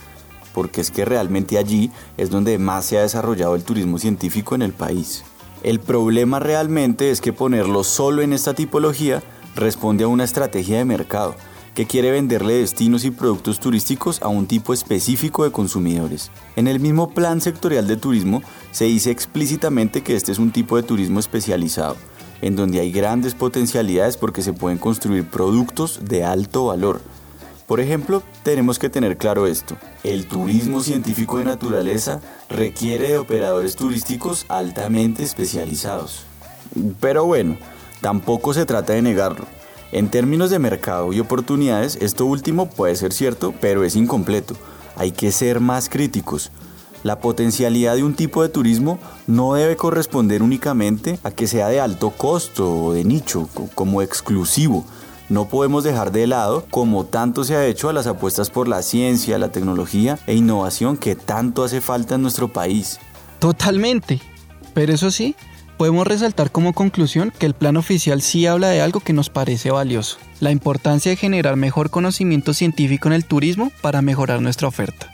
porque 0.54 0.82
es 0.82 0.92
que 0.92 1.04
realmente 1.04 1.58
allí 1.58 1.90
es 2.16 2.30
donde 2.30 2.60
más 2.60 2.86
se 2.86 3.00
ha 3.00 3.02
desarrollado 3.02 3.56
el 3.56 3.64
turismo 3.64 3.98
científico 3.98 4.54
en 4.54 4.62
el 4.62 4.72
país. 4.72 5.24
El 5.64 5.80
problema 5.80 6.40
realmente 6.40 7.10
es 7.10 7.20
que 7.20 7.34
ponerlo 7.34 7.84
solo 7.84 8.22
en 8.22 8.34
esta 8.34 8.54
tipología 8.54 9.24
responde 9.56 10.04
a 10.04 10.08
una 10.08 10.26
estrategia 10.26 10.78
de 10.78 10.86
mercado 10.86 11.36
que 11.80 11.88
quiere 11.88 12.12
venderle 12.12 12.56
destinos 12.56 13.06
y 13.06 13.12
productos 13.12 13.62
turísticos 13.62 14.22
a 14.22 14.28
un 14.28 14.48
tipo 14.48 14.74
específico 14.74 15.46
de 15.46 15.54
consumidores. 15.54 16.30
En 16.58 16.68
el 16.68 16.82
mismo 16.82 17.12
plan 17.12 17.40
sectorial 17.40 17.88
de 17.88 17.96
turismo 17.96 18.44
se 18.72 18.84
dice 18.84 19.12
explícitamente 19.12 20.04
que 20.04 20.18
este 20.18 20.34
es 20.34 20.40
un 20.40 20.52
tipo 20.52 20.76
de 20.76 20.84
turismo 20.84 21.22
especializado, 21.22 21.96
en 22.42 22.58
donde 22.58 22.82
hay 22.82 22.92
grandes 22.92 23.34
potencialidades 23.34 24.18
porque 24.18 24.42
se 24.42 24.52
pueden 24.52 24.78
construir 24.78 25.30
productos 25.30 26.02
de 26.04 26.26
alto 26.26 26.66
valor. 26.66 27.00
Por 27.66 27.80
ejemplo, 27.80 28.24
tenemos 28.44 28.78
que 28.78 28.90
tener 28.90 29.16
claro 29.16 29.48
esto. 29.48 29.78
El 30.04 30.28
turismo 30.28 30.82
científico 30.82 31.38
de 31.38 31.46
naturaleza 31.46 32.20
requiere 32.50 33.08
de 33.08 33.20
operadores 33.20 33.78
turísticos 33.78 34.46
altamente 34.50 35.24
especializados. 35.24 36.26
Pero 37.00 37.24
bueno, 37.24 37.56
tampoco 38.02 38.54
se 38.54 38.66
trata 38.66 38.92
de 38.92 39.02
negarlo. 39.02 39.59
En 39.92 40.10
términos 40.10 40.50
de 40.52 40.60
mercado 40.60 41.14
y 41.14 41.20
oportunidades, 41.20 41.98
esto 42.02 42.26
último 42.26 42.70
puede 42.70 42.96
ser 42.96 43.12
cierto, 43.12 43.54
pero 43.60 43.84
es 43.84 43.96
incompleto. 43.96 44.56
Hay 44.96 45.12
que 45.12 45.32
ser 45.32 45.60
más 45.60 45.90
críticos. 45.90 46.52
La 47.02 47.20
potencialidad 47.20 47.96
de 47.96 48.04
un 48.04 48.14
tipo 48.14 48.44
de 48.44 48.50
turismo 48.50 49.00
no 49.26 49.54
debe 49.54 49.78
corresponder 49.78 50.44
únicamente 50.44 51.18
a 51.24 51.32
que 51.32 51.48
sea 51.48 51.70
de 51.70 51.80
alto 51.80 52.12
costo 52.12 52.72
o 52.72 52.94
de 52.94 53.04
nicho, 53.04 53.48
como 53.74 54.02
exclusivo. 54.02 54.86
No 55.30 55.48
podemos 55.48 55.84
dejar 55.84 56.12
de 56.12 56.28
lado, 56.28 56.66
como 56.70 57.06
tanto 57.06 57.44
se 57.44 57.56
ha 57.56 57.66
hecho, 57.66 57.88
a 57.88 57.94
las 57.94 58.08
apuestas 58.08 58.50
por 58.50 58.68
la 58.68 58.82
ciencia, 58.82 59.38
la 59.38 59.52
tecnología 59.52 60.20
e 60.28 60.36
innovación 60.36 60.98
que 60.98 61.16
tanto 61.16 61.64
hace 61.64 61.82
falta 61.82 62.16
en 62.16 62.22
nuestro 62.22 62.48
país. 62.48 63.00
Totalmente. 63.40 64.22
Pero 64.74 64.94
eso 64.94 65.10
sí, 65.12 65.36
podemos 65.80 66.06
resaltar 66.06 66.52
como 66.52 66.74
conclusión 66.74 67.32
que 67.40 67.46
el 67.46 67.54
plan 67.54 67.78
oficial 67.78 68.22
sí 68.22 68.46
habla 68.46 68.68
de 68.68 68.82
algo 68.82 69.00
que 69.00 69.14
nos 69.14 69.30
parece 69.30 69.72
valioso, 69.72 70.18
la 70.42 70.52
importancia 70.52 71.10
de 71.10 71.16
generar 71.16 71.56
mejor 71.56 71.90
conocimiento 71.90 72.54
científico 72.54 73.08
en 73.08 73.14
el 73.14 73.24
turismo 73.24 73.72
para 73.80 74.02
mejorar 74.02 74.42
nuestra 74.42 74.68
oferta. 74.68 75.10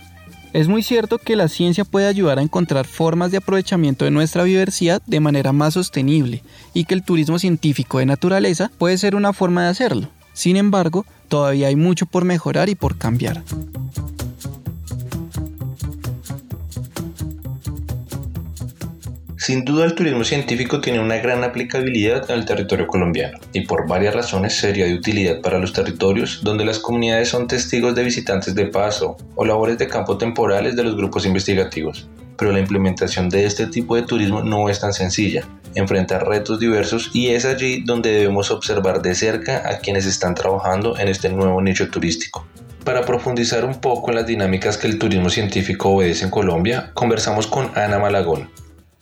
Es 0.54 0.68
muy 0.68 0.82
cierto 0.82 1.20
que 1.20 1.36
la 1.36 1.50
ciencia 1.50 1.86
puede 1.86 2.08
ayudar 2.08 2.40
a 2.40 2.42
encontrar 2.42 2.88
formas 2.88 3.30
de 3.30 3.38
aprovechamiento 3.38 4.06
de 4.06 4.12
nuestra 4.12 4.42
biodiversidad 4.42 5.04
de 5.06 5.20
manera 5.20 5.54
más 5.54 5.76
sostenible 5.76 6.42
y 6.74 6.86
que 6.86 6.96
el 6.96 7.04
turismo 7.04 7.38
científico 7.38 8.00
de 8.00 8.08
naturaleza 8.08 8.72
puede 8.80 8.98
ser 8.98 9.14
una 9.14 9.34
forma 9.34 9.66
de 9.66 9.70
hacerlo. 9.70 10.08
Sin 10.34 10.58
embargo, 10.58 11.06
todavía 11.28 11.68
hay 11.68 11.76
mucho 11.76 12.08
por 12.08 12.26
mejorar 12.26 12.70
y 12.70 12.76
por 12.76 12.98
cambiar. 12.98 13.44
Sin 19.46 19.64
duda 19.64 19.86
el 19.86 19.94
turismo 19.94 20.24
científico 20.24 20.82
tiene 20.82 21.00
una 21.00 21.18
gran 21.18 21.44
aplicabilidad 21.44 22.32
en 22.32 22.40
el 22.40 22.46
territorio 22.46 22.88
colombiano 22.88 23.38
y 23.54 23.62
por 23.62 23.88
varias 23.88 24.16
razones 24.16 24.58
sería 24.58 24.86
de 24.86 24.96
utilidad 24.96 25.40
para 25.42 25.60
los 25.60 25.72
territorios 25.72 26.40
donde 26.42 26.66
las 26.66 26.80
comunidades 26.80 27.30
son 27.30 27.48
testigos 27.48 27.94
de 27.94 28.04
visitantes 28.04 28.56
de 28.56 28.66
paso 28.66 29.18
o 29.36 29.46
labores 29.46 29.78
de 29.78 29.88
campo 29.88 30.18
temporales 30.18 30.76
de 30.76 30.84
los 30.84 30.96
grupos 30.98 31.28
investigativos. 31.28 32.10
Pero 32.40 32.54
la 32.54 32.60
implementación 32.60 33.30
de 33.30 33.46
este 33.46 33.68
tipo 33.68 33.96
de 33.96 34.02
turismo 34.02 34.42
no 34.42 34.68
es 34.68 34.80
tan 34.80 34.94
sencilla, 34.94 35.48
enfrenta 35.76 36.18
retos 36.18 36.60
diversos 36.60 37.12
y 37.14 37.28
es 37.28 37.46
allí 37.46 37.84
donde 37.86 38.14
debemos 38.14 38.50
observar 38.50 39.04
de 39.04 39.14
cerca 39.14 39.62
a 39.70 39.78
quienes 39.78 40.08
están 40.08 40.34
trabajando 40.34 40.98
en 40.98 41.08
este 41.08 41.30
nuevo 41.30 41.62
nicho 41.62 41.88
turístico. 41.92 42.48
Para 42.84 43.06
profundizar 43.06 43.64
un 43.64 43.80
poco 43.80 44.10
en 44.10 44.16
las 44.16 44.26
dinámicas 44.26 44.76
que 44.80 44.88
el 44.88 44.98
turismo 44.98 45.30
científico 45.30 45.92
obedece 45.92 46.26
en 46.26 46.32
Colombia, 46.32 46.90
conversamos 46.96 47.46
con 47.46 47.70
Ana 47.76 48.00
Malagón, 48.00 48.50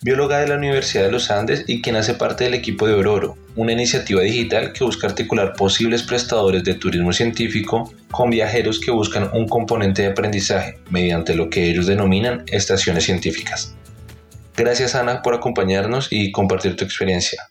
bióloga 0.03 0.39
de 0.39 0.47
la 0.47 0.55
Universidad 0.55 1.05
de 1.05 1.11
los 1.11 1.31
Andes 1.31 1.63
y 1.65 1.81
quien 1.81 1.95
hace 1.95 2.13
parte 2.13 2.43
del 2.43 2.53
equipo 2.53 2.85
de 2.85 2.93
Ororo, 2.93 3.37
una 3.55 3.71
iniciativa 3.71 4.21
digital 4.21 4.73
que 4.73 4.83
busca 4.83 5.07
articular 5.07 5.53
posibles 5.53 6.03
prestadores 6.03 6.63
de 6.65 6.73
turismo 6.73 7.13
científico 7.13 7.93
con 8.11 8.29
viajeros 8.29 8.81
que 8.81 8.91
buscan 8.91 9.29
un 9.33 9.47
componente 9.47 10.01
de 10.01 10.09
aprendizaje 10.09 10.77
mediante 10.89 11.35
lo 11.35 11.49
que 11.49 11.69
ellos 11.69 11.87
denominan 11.87 12.43
estaciones 12.47 13.05
científicas. 13.05 13.75
Gracias 14.57 14.93
Ana 14.93 15.21
por 15.21 15.33
acompañarnos 15.33 16.09
y 16.11 16.31
compartir 16.31 16.75
tu 16.75 16.83
experiencia. 16.83 17.41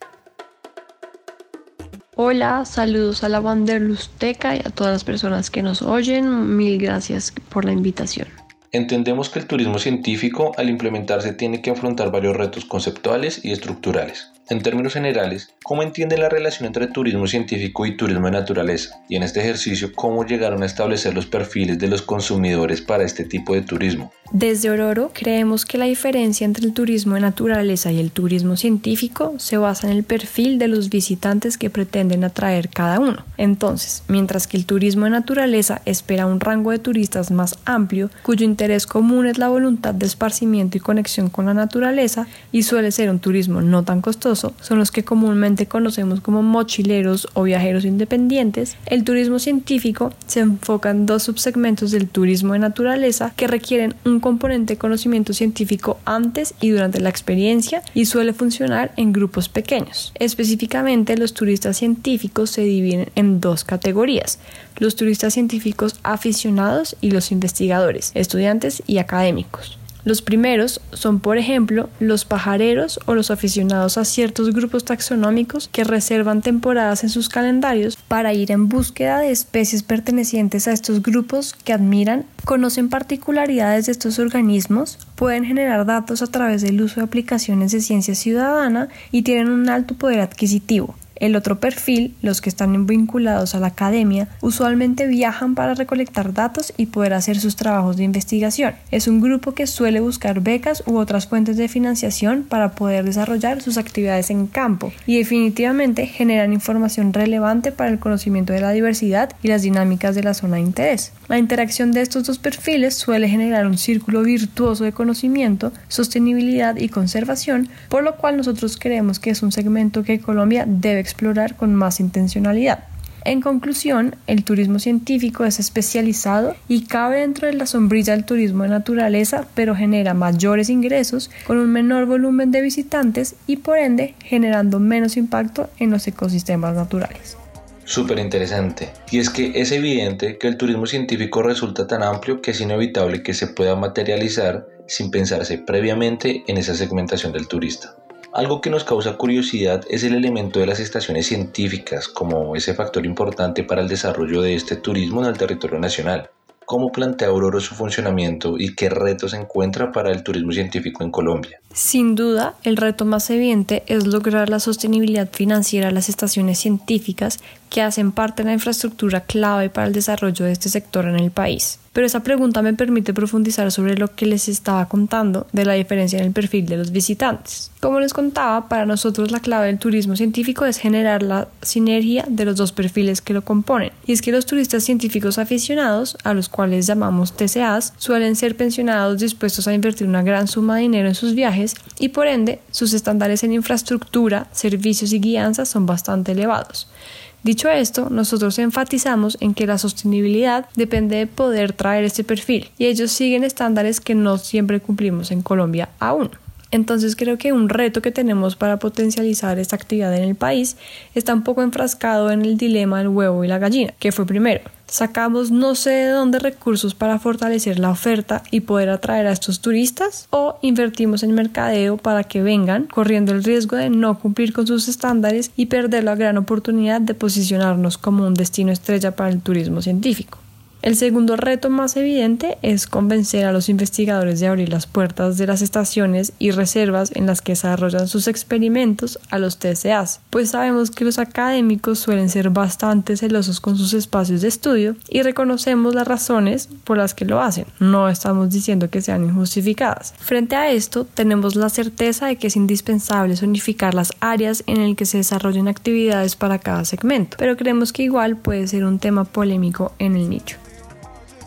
Hola, 2.15 2.67
saludos 2.67 3.25
a 3.25 3.31
la 3.31 3.41
Wanderlusteca 3.41 4.55
y 4.55 4.59
a 4.59 4.71
todas 4.71 4.93
las 4.93 5.05
personas 5.05 5.51
que 5.51 5.63
nos 5.63 5.81
oyen. 5.81 6.57
Mil 6.57 6.79
gracias 6.79 7.33
por 7.49 7.65
la 7.65 7.73
invitación. 7.73 8.29
Entendemos 8.75 9.29
que 9.29 9.39
el 9.39 9.47
turismo 9.47 9.79
científico 9.79 10.53
al 10.57 10.71
implementarse 10.71 11.35
tiene 11.35 11.61
que 11.61 11.71
afrontar 11.71 12.11
varios 12.11 12.37
retos 12.37 12.65
conceptuales 12.65 13.45
y 13.45 13.53
estructurales. 13.53 14.32
En 14.49 14.61
términos 14.61 14.93
generales, 14.93 15.55
¿cómo 15.63 15.83
entienden 15.85 16.21
la 16.21 16.29
relación 16.29 16.67
entre 16.67 16.89
turismo 16.89 17.27
científico 17.29 17.87
y 17.87 17.97
turismo 17.97 18.27
de 18.27 18.33
naturaleza? 18.33 19.01
Y 19.09 19.15
en 19.15 19.23
este 19.23 19.41
ejercicio, 19.41 19.93
¿cómo 19.95 20.27
llegaron 20.27 20.63
a 20.63 20.67
establecer 20.67 21.15
los 21.15 21.27
perfiles 21.27 21.79
de 21.79 21.87
los 21.87 22.03
consumidores 22.03 22.81
para 22.81 23.05
este 23.05 23.25
tipo 23.25 23.55
de 23.55 23.63
turismo? 23.63 24.13
Desde 24.33 24.71
Ororo 24.71 25.11
creemos 25.13 25.67
que 25.67 25.77
la 25.77 25.85
diferencia 25.85 26.47
entre 26.47 26.65
el 26.65 26.73
turismo 26.73 27.15
de 27.15 27.21
naturaleza 27.21 27.93
y 27.93 28.01
el 28.01 28.11
turismo 28.11 28.57
científico 28.57 29.35
se 29.37 29.59
basa 29.59 29.89
en 29.89 29.97
el 29.97 30.05
perfil 30.05 30.59
de 30.59 30.69
los 30.69 30.89
visitantes 30.89 31.59
que 31.59 31.69
pretenden 31.69 32.25
atraer 32.25 32.71
cada 32.71 32.99
uno. 32.99 33.27
Entonces, 33.37 34.03
mientras 34.09 34.47
que 34.47 34.57
el 34.57 34.65
turismo 34.65 35.05
de 35.05 35.11
naturaleza 35.11 35.83
espera 35.85 36.25
un 36.25 36.41
rango 36.41 36.71
de 36.71 36.79
turistas 36.79 37.31
más 37.31 37.59
amplio, 37.67 38.11
cuyo 38.23 38.47
interés 38.47 38.87
común 38.87 39.27
es 39.27 39.37
la 39.37 39.49
voluntad 39.49 39.93
de 39.93 40.07
esparcimiento 40.07 40.79
y 40.79 40.81
conexión 40.81 41.29
con 41.29 41.45
la 41.45 41.55
naturaleza, 41.55 42.27
y 42.53 42.63
suele 42.63 42.91
ser 42.91 43.11
un 43.11 43.19
turismo 43.19 43.61
no 43.61 43.83
tan 43.83 44.01
costoso, 44.01 44.42
son 44.61 44.79
los 44.79 44.91
que 44.91 45.05
comúnmente 45.05 45.67
conocemos 45.67 46.21
como 46.21 46.43
mochileros 46.43 47.29
o 47.35 47.45
viajeros 47.45 47.85
independientes, 47.85 48.77
el 48.87 49.05
turismo 49.05 49.39
científico 49.39 50.13
se 50.27 50.41
enfoca 50.41 50.91
en 50.91 51.07
dos 51.07 51.23
subsegmentos 51.23 51.91
del 51.91 52.09
turismo 52.09 52.53
de 52.53 52.59
naturaleza 52.59 53.33
que 53.37 53.47
requieren 53.47 53.95
un 54.05 54.21
componente 54.21 54.75
de 54.75 54.79
conocimiento 54.79 55.33
científico 55.33 55.99
antes 56.05 56.55
y 56.61 56.71
durante 56.71 57.01
la 57.01 57.09
experiencia 57.09 57.83
y 57.95 58.07
suele 58.07 58.33
funcionar 58.33 58.93
en 58.97 59.13
grupos 59.13 59.49
pequeños. 59.49 60.13
Específicamente, 60.19 61.17
los 61.17 61.35
turistas 61.35 61.77
científicos 61.77 62.51
se 62.51 62.63
dividen 62.63 63.09
en 63.15 63.41
dos 63.41 63.65
categorías, 63.65 64.39
los 64.79 64.97
turistas 64.97 65.35
científicos 65.35 66.01
aficionados 66.03 66.97
y 67.01 67.11
los 67.11 67.33
investigadores, 67.33 68.13
estudiantes 68.15 68.83
y 68.87 68.99
académicos. 68.99 69.79
Los 70.05 70.21
primeros 70.21 70.81
son, 70.93 71.21
por 71.21 71.39
ejemplo, 71.39 71.89
los 72.01 72.25
pajareros 72.25 72.99
o 73.07 73.15
los 73.15 73.31
aficionados 73.31 73.99
a 73.99 74.05
ciertos 74.05 74.53
grupos 74.53 74.85
taxonómicos 74.85 75.69
que 75.71 75.85
reservan 75.85 76.43
temporadas 76.43 77.05
en 77.05 77.11
sus 77.11 77.29
calendarios 77.29 77.97
para 78.09 78.35
ir 78.35 78.51
en 78.51 78.69
búsqueda 78.69 79.21
de 79.21 79.31
especies 79.31 79.85
pertenecientes 79.85 80.67
a 80.67 80.73
estos 80.73 81.03
grupos 81.03 81.55
que 81.65 81.73
admiran, 81.73 82.25
conocen 82.45 82.89
particularidades 82.89 83.87
de 83.87 83.93
estos 83.93 84.19
organismos, 84.19 84.99
pueden 85.15 85.45
generar 85.45 85.87
datos 85.87 86.21
a 86.21 86.27
través 86.27 86.63
del 86.63 86.83
uso 86.83 86.97
de 86.97 87.05
aplicaciones 87.05 87.71
de 87.71 87.81
ciencia 87.81 88.17
ciudadana 88.17 88.89
y 89.13 89.23
tienen 89.23 89.51
un 89.51 89.69
alto 89.69 89.95
poder 89.95 90.19
adquisitivo. 90.19 90.97
El 91.23 91.37
otro 91.37 91.61
perfil, 91.61 92.17
los 92.21 92.41
que 92.41 92.49
están 92.49 92.85
vinculados 92.85 93.55
a 93.55 93.61
la 93.61 93.69
academia, 93.69 94.27
usualmente 94.41 95.07
viajan 95.07 95.55
para 95.55 95.75
recolectar 95.75 96.35
datos 96.35 96.75
y 96.77 96.87
poder 96.87 97.15
hacer 97.15 97.39
sus 97.39 97.55
trabajos 97.55 97.97
de 97.97 98.03
investigación. 98.03 98.75
Es 98.91 99.07
un 99.07 99.21
grupo 99.21 99.55
que 99.55 99.69
suele 99.69 100.01
buscar 100.01 100.41
becas 100.41 100.83
u 100.85 100.99
otras 100.99 101.29
fuentes 101.29 101.57
de 101.57 101.69
financiación 101.69 102.43
para 102.43 102.73
poder 102.73 103.05
desarrollar 103.05 103.63
sus 103.63 103.79
actividades 103.79 104.31
en 104.31 104.49
campo 104.49 104.93
y 105.07 105.19
definitivamente 105.19 106.09
generan 106.09 106.53
información 106.53 107.13
relevante 107.13 107.71
para 107.71 107.91
el 107.91 108.01
conocimiento 108.01 108.53
de 108.53 108.61
la 108.61 108.73
diversidad 108.73 109.31
y 109.45 109.49
las 109.49 109.63
dinámicas 109.63 110.17
de 110.17 110.25
la 110.25 110.35
zona 110.35 110.57
de 110.57 110.63
interés. 110.63 111.13
La 111.33 111.39
interacción 111.39 111.93
de 111.93 112.03
estos 112.03 112.25
dos 112.25 112.39
perfiles 112.39 112.93
suele 112.93 113.27
generar 113.27 113.67
un 113.67 113.79
círculo 113.79 114.23
virtuoso 114.23 114.85
de 114.85 114.93
conocimiento, 114.93 115.73
sostenibilidad 115.89 116.77
y 116.77 116.91
conservación, 116.91 117.71
por 117.89 118.05
lo 118.05 118.19
cual 118.19 118.37
nosotros 118.37 118.77
creemos 118.79 119.19
que 119.19 119.31
es 119.31 119.43
un 119.43 119.51
segmento 119.51 120.03
que 120.03 120.21
Colombia 120.21 120.67
debe 120.69 121.01
explorar 121.01 121.57
con 121.57 121.75
más 121.75 122.01
intencionalidad. 122.01 122.85
En 123.25 123.41
conclusión, 123.41 124.15
el 124.27 124.45
turismo 124.45 124.79
científico 124.79 125.47
es 125.47 125.59
especializado 125.59 126.55
y 126.69 126.85
cabe 126.85 127.21
dentro 127.21 127.47
de 127.47 127.55
la 127.55 127.65
sombrilla 127.65 128.13
del 128.13 128.27
turismo 128.27 128.65
de 128.65 128.69
naturaleza, 128.69 129.47
pero 129.55 129.75
genera 129.75 130.13
mayores 130.13 130.69
ingresos 130.69 131.31
con 131.47 131.57
un 131.57 131.73
menor 131.73 132.05
volumen 132.05 132.51
de 132.51 132.61
visitantes 132.61 133.37
y 133.47 133.57
por 133.57 133.79
ende 133.79 134.15
generando 134.23 134.81
menos 134.81 135.17
impacto 135.17 135.71
en 135.79 135.93
los 135.93 136.07
ecosistemas 136.07 136.75
naturales. 136.75 137.39
Súper 137.85 138.19
interesante. 138.19 138.93
Y 139.11 139.19
es 139.19 139.29
que 139.29 139.53
es 139.55 139.73
evidente 139.73 140.39
que 140.39 140.49
el 140.49 140.57
turismo 140.57 140.87
científico 140.87 141.43
resulta 141.43 141.87
tan 141.87 142.03
amplio 142.03 142.41
que 142.41 142.53
es 142.53 142.61
inevitable 142.61 143.23
que 143.23 143.35
se 143.35 143.49
pueda 143.49 143.77
materializar 143.77 144.67
sin 144.87 145.11
pensarse 145.11 145.59
previamente 145.59 146.45
en 146.47 146.59
esa 146.59 146.75
segmentación 146.75 147.33
del 147.33 147.49
turista. 147.49 147.97
Algo 148.33 148.63
que 148.63 148.71
nos 148.71 148.85
causa 148.85 149.19
curiosidad 149.19 149.85
es 149.91 150.05
el 150.05 150.15
elemento 150.15 150.59
de 150.59 150.67
las 150.67 150.81
estaciones 150.81 151.27
científicas 151.27 152.09
como 152.09 152.57
ese 152.57 152.73
factor 152.73 153.05
importante 153.05 153.63
para 153.63 153.83
el 153.83 153.89
desarrollo 153.89 154.41
de 154.41 154.55
este 154.55 154.77
turismo 154.77 155.23
en 155.23 155.29
el 155.29 155.37
territorio 155.37 155.79
nacional. 155.79 156.31
¿Cómo 156.73 156.91
plantea 156.91 157.29
Aurora 157.29 157.61
su 157.61 157.75
funcionamiento 157.75 158.55
y 158.59 158.75
qué 158.75 158.89
retos 158.89 159.35
encuentra 159.35 159.93
para 159.93 160.11
el 160.11 160.23
turismo 160.23 160.53
científico 160.53 161.05
en 161.05 161.11
Colombia? 161.11 161.61
Sin 161.75 162.15
duda, 162.15 162.55
el 162.63 162.79
reto 162.79 163.05
más 163.05 163.29
evidente 163.29 163.83
es 163.89 164.07
lograr 164.07 164.49
la 164.49 164.59
sostenibilidad 164.59 165.29
financiera 165.31 165.89
de 165.89 165.93
las 165.93 166.09
estaciones 166.09 166.61
científicas 166.61 167.41
que 167.69 167.83
hacen 167.83 168.11
parte 168.11 168.43
de 168.43 168.47
la 168.47 168.55
infraestructura 168.55 169.21
clave 169.21 169.69
para 169.69 169.87
el 169.87 169.93
desarrollo 169.93 170.47
de 170.47 170.53
este 170.53 170.71
sector 170.71 171.05
en 171.05 171.17
el 171.17 171.31
país. 171.31 171.79
Pero 171.93 172.07
esa 172.07 172.23
pregunta 172.23 172.63
me 172.63 172.73
permite 172.73 173.13
profundizar 173.13 173.71
sobre 173.71 173.97
lo 173.97 174.15
que 174.15 174.27
les 174.27 174.49
estaba 174.49 174.89
contando 174.89 175.47
de 175.53 175.67
la 175.67 175.75
diferencia 175.75 176.19
en 176.19 176.27
el 176.27 176.33
perfil 176.33 176.67
de 176.67 176.79
los 176.79 176.91
visitantes. 176.91 177.71
Como 177.81 178.01
les 178.01 178.15
contaba, 178.15 178.69
para 178.69 178.87
nosotros 178.87 179.31
la 179.31 179.41
clave 179.41 179.67
del 179.67 179.79
turismo 179.79 180.17
científico 180.17 180.65
es 180.65 180.79
generar 180.79 181.23
la 181.23 181.49
sinergia 181.61 182.25
de 182.29 182.45
los 182.47 182.57
dos 182.57 182.73
perfiles 182.73 183.21
que 183.21 183.35
lo 183.35 183.43
componen. 183.43 183.93
Y 184.07 184.13
es 184.13 184.23
que 184.23 184.33
los 184.33 184.47
turistas 184.47 184.85
científicos 184.85 185.39
aficionados, 185.39 186.17
a 186.25 186.33
los 186.33 186.49
cuales 186.49 186.87
llamamos 186.87 187.37
TCAs, 187.37 187.93
suelen 187.99 188.37
ser 188.37 188.57
pensionados 188.57 189.21
dispuestos 189.21 189.69
a 189.69 189.75
invertir 189.75 190.07
una 190.07 190.23
gran 190.23 190.49
suma 190.49 190.77
de 190.77 190.83
dinero 190.83 191.09
en 191.09 191.15
sus 191.15 191.35
viajes 191.35 191.75
y 191.99 192.09
por 192.09 192.27
ende 192.27 192.61
sus 192.71 192.95
estándares 192.95 193.45
en 193.45 193.53
infraestructura, 193.53 194.47
servicios 194.53 195.13
y 195.13 195.21
guianza 195.21 195.67
son 195.67 195.85
bastante 195.85 196.33
elevados. 196.33 196.89
Dicho 197.43 197.69
esto, 197.69 198.09
nosotros 198.09 198.59
enfatizamos 198.61 199.37
en 199.41 199.55
que 199.55 199.67
la 199.67 199.77
sostenibilidad 199.77 200.67
depende 200.77 201.17
de 201.17 201.27
poder 201.27 201.73
traer 201.73 202.05
este 202.05 202.23
perfil 202.23 202.71
y 202.79 202.87
ellos 202.87 203.11
siguen 203.11 203.43
estándares 203.43 204.01
que 204.01 204.15
no 204.15 204.39
siempre 204.39 204.79
cumplimos 204.79 205.33
en 205.33 205.43
Colombia 205.43 205.89
aún. 205.99 206.31
Entonces 206.71 207.17
creo 207.17 207.39
que 207.39 207.53
un 207.53 207.69
reto 207.69 208.01
que 208.01 208.13
tenemos 208.13 208.55
para 208.55 208.79
potencializar 208.79 209.59
esta 209.59 209.77
actividad 209.77 210.17
en 210.17 210.23
el 210.23 210.37
país 210.37 210.77
está 211.15 211.35
un 211.35 211.43
poco 211.43 211.63
enfrascado 211.63 212.31
en 212.31 212.43
el 212.43 212.57
dilema 212.57 212.99
del 212.99 213.09
huevo 213.09 213.45
y 213.45 213.49
la 213.49 213.59
gallina, 213.59 213.93
que 213.99 214.13
fue 214.13 214.25
primero. 214.25 214.63
¿Sacamos 214.93 215.51
no 215.51 215.75
sé 215.75 215.89
de 215.89 216.11
dónde 216.11 216.39
recursos 216.39 216.95
para 216.95 217.19
fortalecer 217.19 217.79
la 217.79 217.89
oferta 217.89 218.43
y 218.51 218.61
poder 218.61 218.91
atraer 218.91 219.27
a 219.27 219.33
estos 219.33 219.61
turistas? 219.61 220.27
¿O 220.29 220.59
invertimos 220.61 221.23
en 221.23 221.33
mercadeo 221.33 221.97
para 221.97 222.25
que 222.25 222.43
vengan, 222.43 222.89
corriendo 222.89 223.33
el 223.33 223.43
riesgo 223.43 223.77
de 223.77 223.89
no 223.89 224.19
cumplir 224.19 224.53
con 224.53 224.67
sus 224.67 224.89
estándares 224.89 225.51
y 225.57 225.65
perder 225.65 226.05
la 226.05 226.15
gran 226.15 226.37
oportunidad 226.37 227.01
de 227.01 227.15
posicionarnos 227.15 227.97
como 227.97 228.27
un 228.27 228.35
destino 228.35 228.71
estrella 228.71 229.17
para 229.17 229.31
el 229.31 229.41
turismo 229.41 229.81
científico? 229.81 230.42
El 230.83 230.97
segundo 230.97 231.37
reto 231.37 231.71
más 231.71 231.97
evidente 231.97 232.59
es 232.61 232.89
convencer 232.89 233.47
a 233.47 233.53
los 233.53 233.69
investigadores 233.69 234.41
de 234.41 234.49
abrir 234.49 234.69
las 234.69 234.87
puertas 234.87 235.39
de 235.39 235.47
las 235.47 235.63
estaciones 235.63 236.33
y 236.41 236.51
reservas 236.51 237.13
en 237.15 237.25
las 237.25 237.41
que 237.41 237.53
desarrollan 237.53 238.09
sus 238.09 238.27
experimentos 238.27 239.21
a 239.31 239.39
los 239.39 239.59
TCAs, 239.59 240.21
pues 240.31 240.51
sabemos 240.51 240.91
que 240.91 241.05
los 241.05 241.21
académicos 241.21 242.01
suelen 242.01 242.29
ser 242.29 242.51
bastante 242.51 243.17
celosos 243.17 243.61
con 243.61 243.77
sus 243.77 243.95
espacios 243.95 244.41
de 244.41 244.49
estudio 244.49 244.97
y 245.09 245.23
reconocemos 245.23 245.95
las 245.95 246.09
razones 246.09 246.69
por 246.83 246.99
las 246.99 247.15
que 247.15 247.27
lo 247.27 247.41
hacen, 247.41 247.67
no 247.79 248.09
estamos 248.09 248.51
diciendo 248.51 248.91
que 248.91 249.03
sean 249.03 249.23
injustificadas. 249.23 250.15
Frente 250.19 250.57
a 250.57 250.73
esto, 250.73 251.05
tenemos 251.05 251.55
la 251.55 251.69
certeza 251.69 252.27
de 252.27 252.35
que 252.35 252.49
es 252.49 252.57
indispensable 252.57 253.37
unificar 253.43 253.95
las 253.95 254.11
áreas 254.19 254.65
en 254.67 254.85
las 254.85 254.97
que 254.97 255.07
se 255.07 255.19
desarrollen 255.19 255.69
actividades 255.69 256.35
para 256.35 256.59
cada 256.59 256.85
segmento, 256.85 257.37
pero 257.39 257.57
creemos 257.57 257.93
que 257.93 258.03
igual 258.03 258.37
puede 258.37 258.67
ser 258.67 258.85
un 258.85 258.99
tema 258.99 259.23
polémico 259.25 259.93
en 260.01 260.17
el 260.17 260.29
nicho. 260.29 260.57